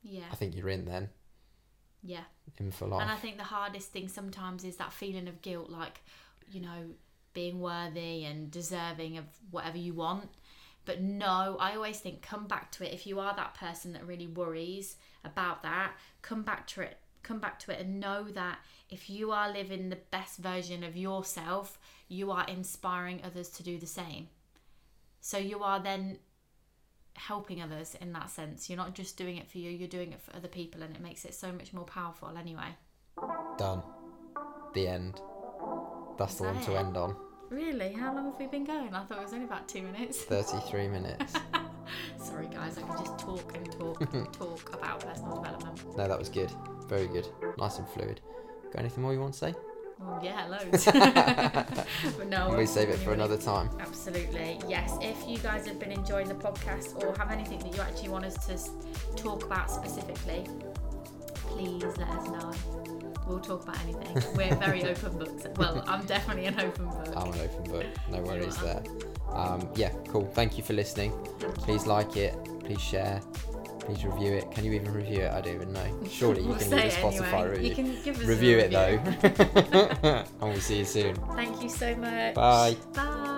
Yeah, 0.03 0.25
i 0.33 0.35
think 0.35 0.53
you're 0.53 0.67
in 0.67 0.83
then 0.83 1.11
yeah. 2.03 2.23
For 2.71 2.87
life 2.87 3.01
And 3.01 3.11
I 3.11 3.15
think 3.15 3.37
the 3.37 3.43
hardest 3.43 3.91
thing 3.91 4.07
sometimes 4.07 4.63
is 4.63 4.77
that 4.77 4.93
feeling 4.93 5.27
of 5.27 5.41
guilt, 5.41 5.69
like, 5.69 6.01
you 6.51 6.61
know, 6.61 6.91
being 7.33 7.59
worthy 7.59 8.25
and 8.25 8.51
deserving 8.51 9.17
of 9.17 9.25
whatever 9.51 9.77
you 9.77 9.93
want. 9.93 10.29
But 10.85 11.01
no, 11.01 11.57
I 11.59 11.75
always 11.75 11.99
think 11.99 12.21
come 12.21 12.47
back 12.47 12.71
to 12.73 12.85
it. 12.85 12.93
If 12.93 13.05
you 13.05 13.19
are 13.19 13.35
that 13.35 13.53
person 13.53 13.93
that 13.93 14.07
really 14.07 14.27
worries 14.27 14.95
about 15.23 15.63
that, 15.63 15.93
come 16.21 16.43
back 16.43 16.67
to 16.67 16.81
it. 16.81 16.97
Come 17.21 17.39
back 17.39 17.59
to 17.59 17.71
it 17.71 17.79
and 17.79 17.99
know 17.99 18.23
that 18.31 18.59
if 18.89 19.09
you 19.09 19.31
are 19.31 19.51
living 19.51 19.89
the 19.89 19.97
best 20.09 20.39
version 20.39 20.83
of 20.83 20.97
yourself, 20.97 21.77
you 22.07 22.31
are 22.31 22.45
inspiring 22.47 23.21
others 23.23 23.49
to 23.49 23.63
do 23.63 23.77
the 23.77 23.85
same. 23.85 24.29
So 25.21 25.37
you 25.37 25.61
are 25.61 25.79
then 25.79 26.17
helping 27.19 27.61
others 27.61 27.95
in 28.01 28.13
that 28.13 28.29
sense. 28.29 28.69
You're 28.69 28.77
not 28.77 28.93
just 28.95 29.17
doing 29.17 29.37
it 29.37 29.49
for 29.49 29.57
you, 29.57 29.69
you're 29.69 29.87
doing 29.87 30.13
it 30.13 30.21
for 30.21 30.35
other 30.35 30.47
people, 30.47 30.81
and 30.81 30.95
it 30.95 31.01
makes 31.01 31.25
it 31.25 31.33
so 31.33 31.51
much 31.51 31.73
more 31.73 31.85
powerful 31.85 32.29
anyway. 32.37 32.75
done 33.57 33.83
the 34.73 34.87
end 34.87 35.21
that's 36.17 36.35
the 36.35 36.43
Is 36.45 36.47
one 36.51 36.55
that 36.55 36.65
to 36.65 36.77
end 36.79 36.97
on 36.97 37.15
Really? 37.49 37.91
How 37.93 38.13
long 38.13 38.25
have 38.25 38.39
we 38.39 38.45
been 38.45 38.63
going? 38.63 38.93
I 38.93 39.03
thought 39.05 39.17
it 39.17 39.23
was 39.23 39.33
only 39.33 39.45
about 39.45 39.67
two 39.67 39.81
minutes. 39.81 40.21
33 40.23 40.87
minutes 40.87 41.33
Sorry, 42.23 42.47
guys, 42.47 42.77
I 42.77 42.81
can 42.81 42.97
just 43.03 43.17
talk 43.17 43.55
and 43.57 43.71
talk 43.71 44.01
and 44.13 44.31
talk 44.33 44.73
about 44.75 44.99
personal 44.99 45.41
development. 45.41 45.97
no 45.97 46.07
that 46.07 46.19
was 46.19 46.29
good 46.29 46.51
very 46.87 47.07
good 47.07 47.27
nice 47.57 47.77
and 47.79 47.87
fluid 47.89 48.21
got 48.71 48.79
anything 48.79 49.01
more 49.03 49.13
you 49.13 49.19
want 49.19 49.33
to 49.33 49.39
say 49.39 49.53
Well, 49.99 50.21
yeah, 50.23 50.45
loads. 50.47 50.85
but 52.17 52.27
no, 52.27 52.55
we 52.57 52.65
save 52.65 52.89
it 52.89 52.99
for 52.99 53.11
another 53.13 53.37
time 53.37 53.69
Absolutely, 53.79 54.59
yes. 54.67 54.97
If 55.01 55.27
you 55.27 55.37
guys 55.39 55.67
have 55.67 55.79
been 55.79 55.91
enjoying 55.91 56.27
the 56.29 56.35
podcast 56.35 57.03
or 57.03 57.15
have 57.17 57.31
anything 57.31 57.59
that 57.59 57.75
you 57.75 57.81
actually 57.81 58.09
want 58.09 58.25
us 58.25 58.47
to 58.47 59.15
talk 59.21 59.43
about 59.43 59.69
specifically, 59.69 60.47
please 61.33 61.83
let 61.97 62.09
us 62.09 62.27
know. 62.29 62.51
We'll 63.27 63.39
talk 63.39 63.63
about 63.63 63.79
anything. 63.81 64.15
We're 64.35 64.55
very 64.55 64.83
open 64.85 65.17
books. 65.17 65.45
Well, 65.57 65.83
I'm 65.85 66.05
definitely 66.05 66.45
an 66.45 66.59
open 66.59 66.85
book. 66.85 67.13
I'm 67.15 67.33
an 67.33 67.41
open 67.41 67.71
book. 67.71 67.85
No 68.09 68.21
worries 68.21 68.57
there. 68.57 68.81
Um, 69.31 69.69
yeah, 69.75 69.91
cool. 70.07 70.25
Thank 70.33 70.57
you 70.57 70.63
for 70.63 70.73
listening. 70.73 71.11
Please 71.55 71.85
like 71.85 72.17
it. 72.17 72.35
Please 72.63 72.81
share 72.81 73.21
please 73.89 74.05
review 74.05 74.33
it. 74.33 74.51
Can 74.51 74.65
you 74.65 74.73
even 74.73 74.93
review 74.93 75.21
it? 75.21 75.31
I 75.31 75.41
don't 75.41 75.55
even 75.55 75.73
know. 75.73 76.03
Surely 76.09 76.41
you 76.41 76.49
we'll 76.49 76.57
can 76.57 76.69
Spotify 76.69 77.33
anyway. 77.33 77.49
review. 77.49 77.69
You 77.69 77.75
can 77.75 78.03
give 78.03 78.19
us 78.19 78.25
review 78.25 78.57
it 78.59 78.71
though. 78.71 80.23
and 80.41 80.41
we'll 80.41 80.59
see 80.59 80.79
you 80.79 80.85
soon. 80.85 81.15
Thank 81.35 81.61
you 81.63 81.69
so 81.69 81.95
much. 81.95 82.35
Bye. 82.35 82.75
Bye. 82.93 83.29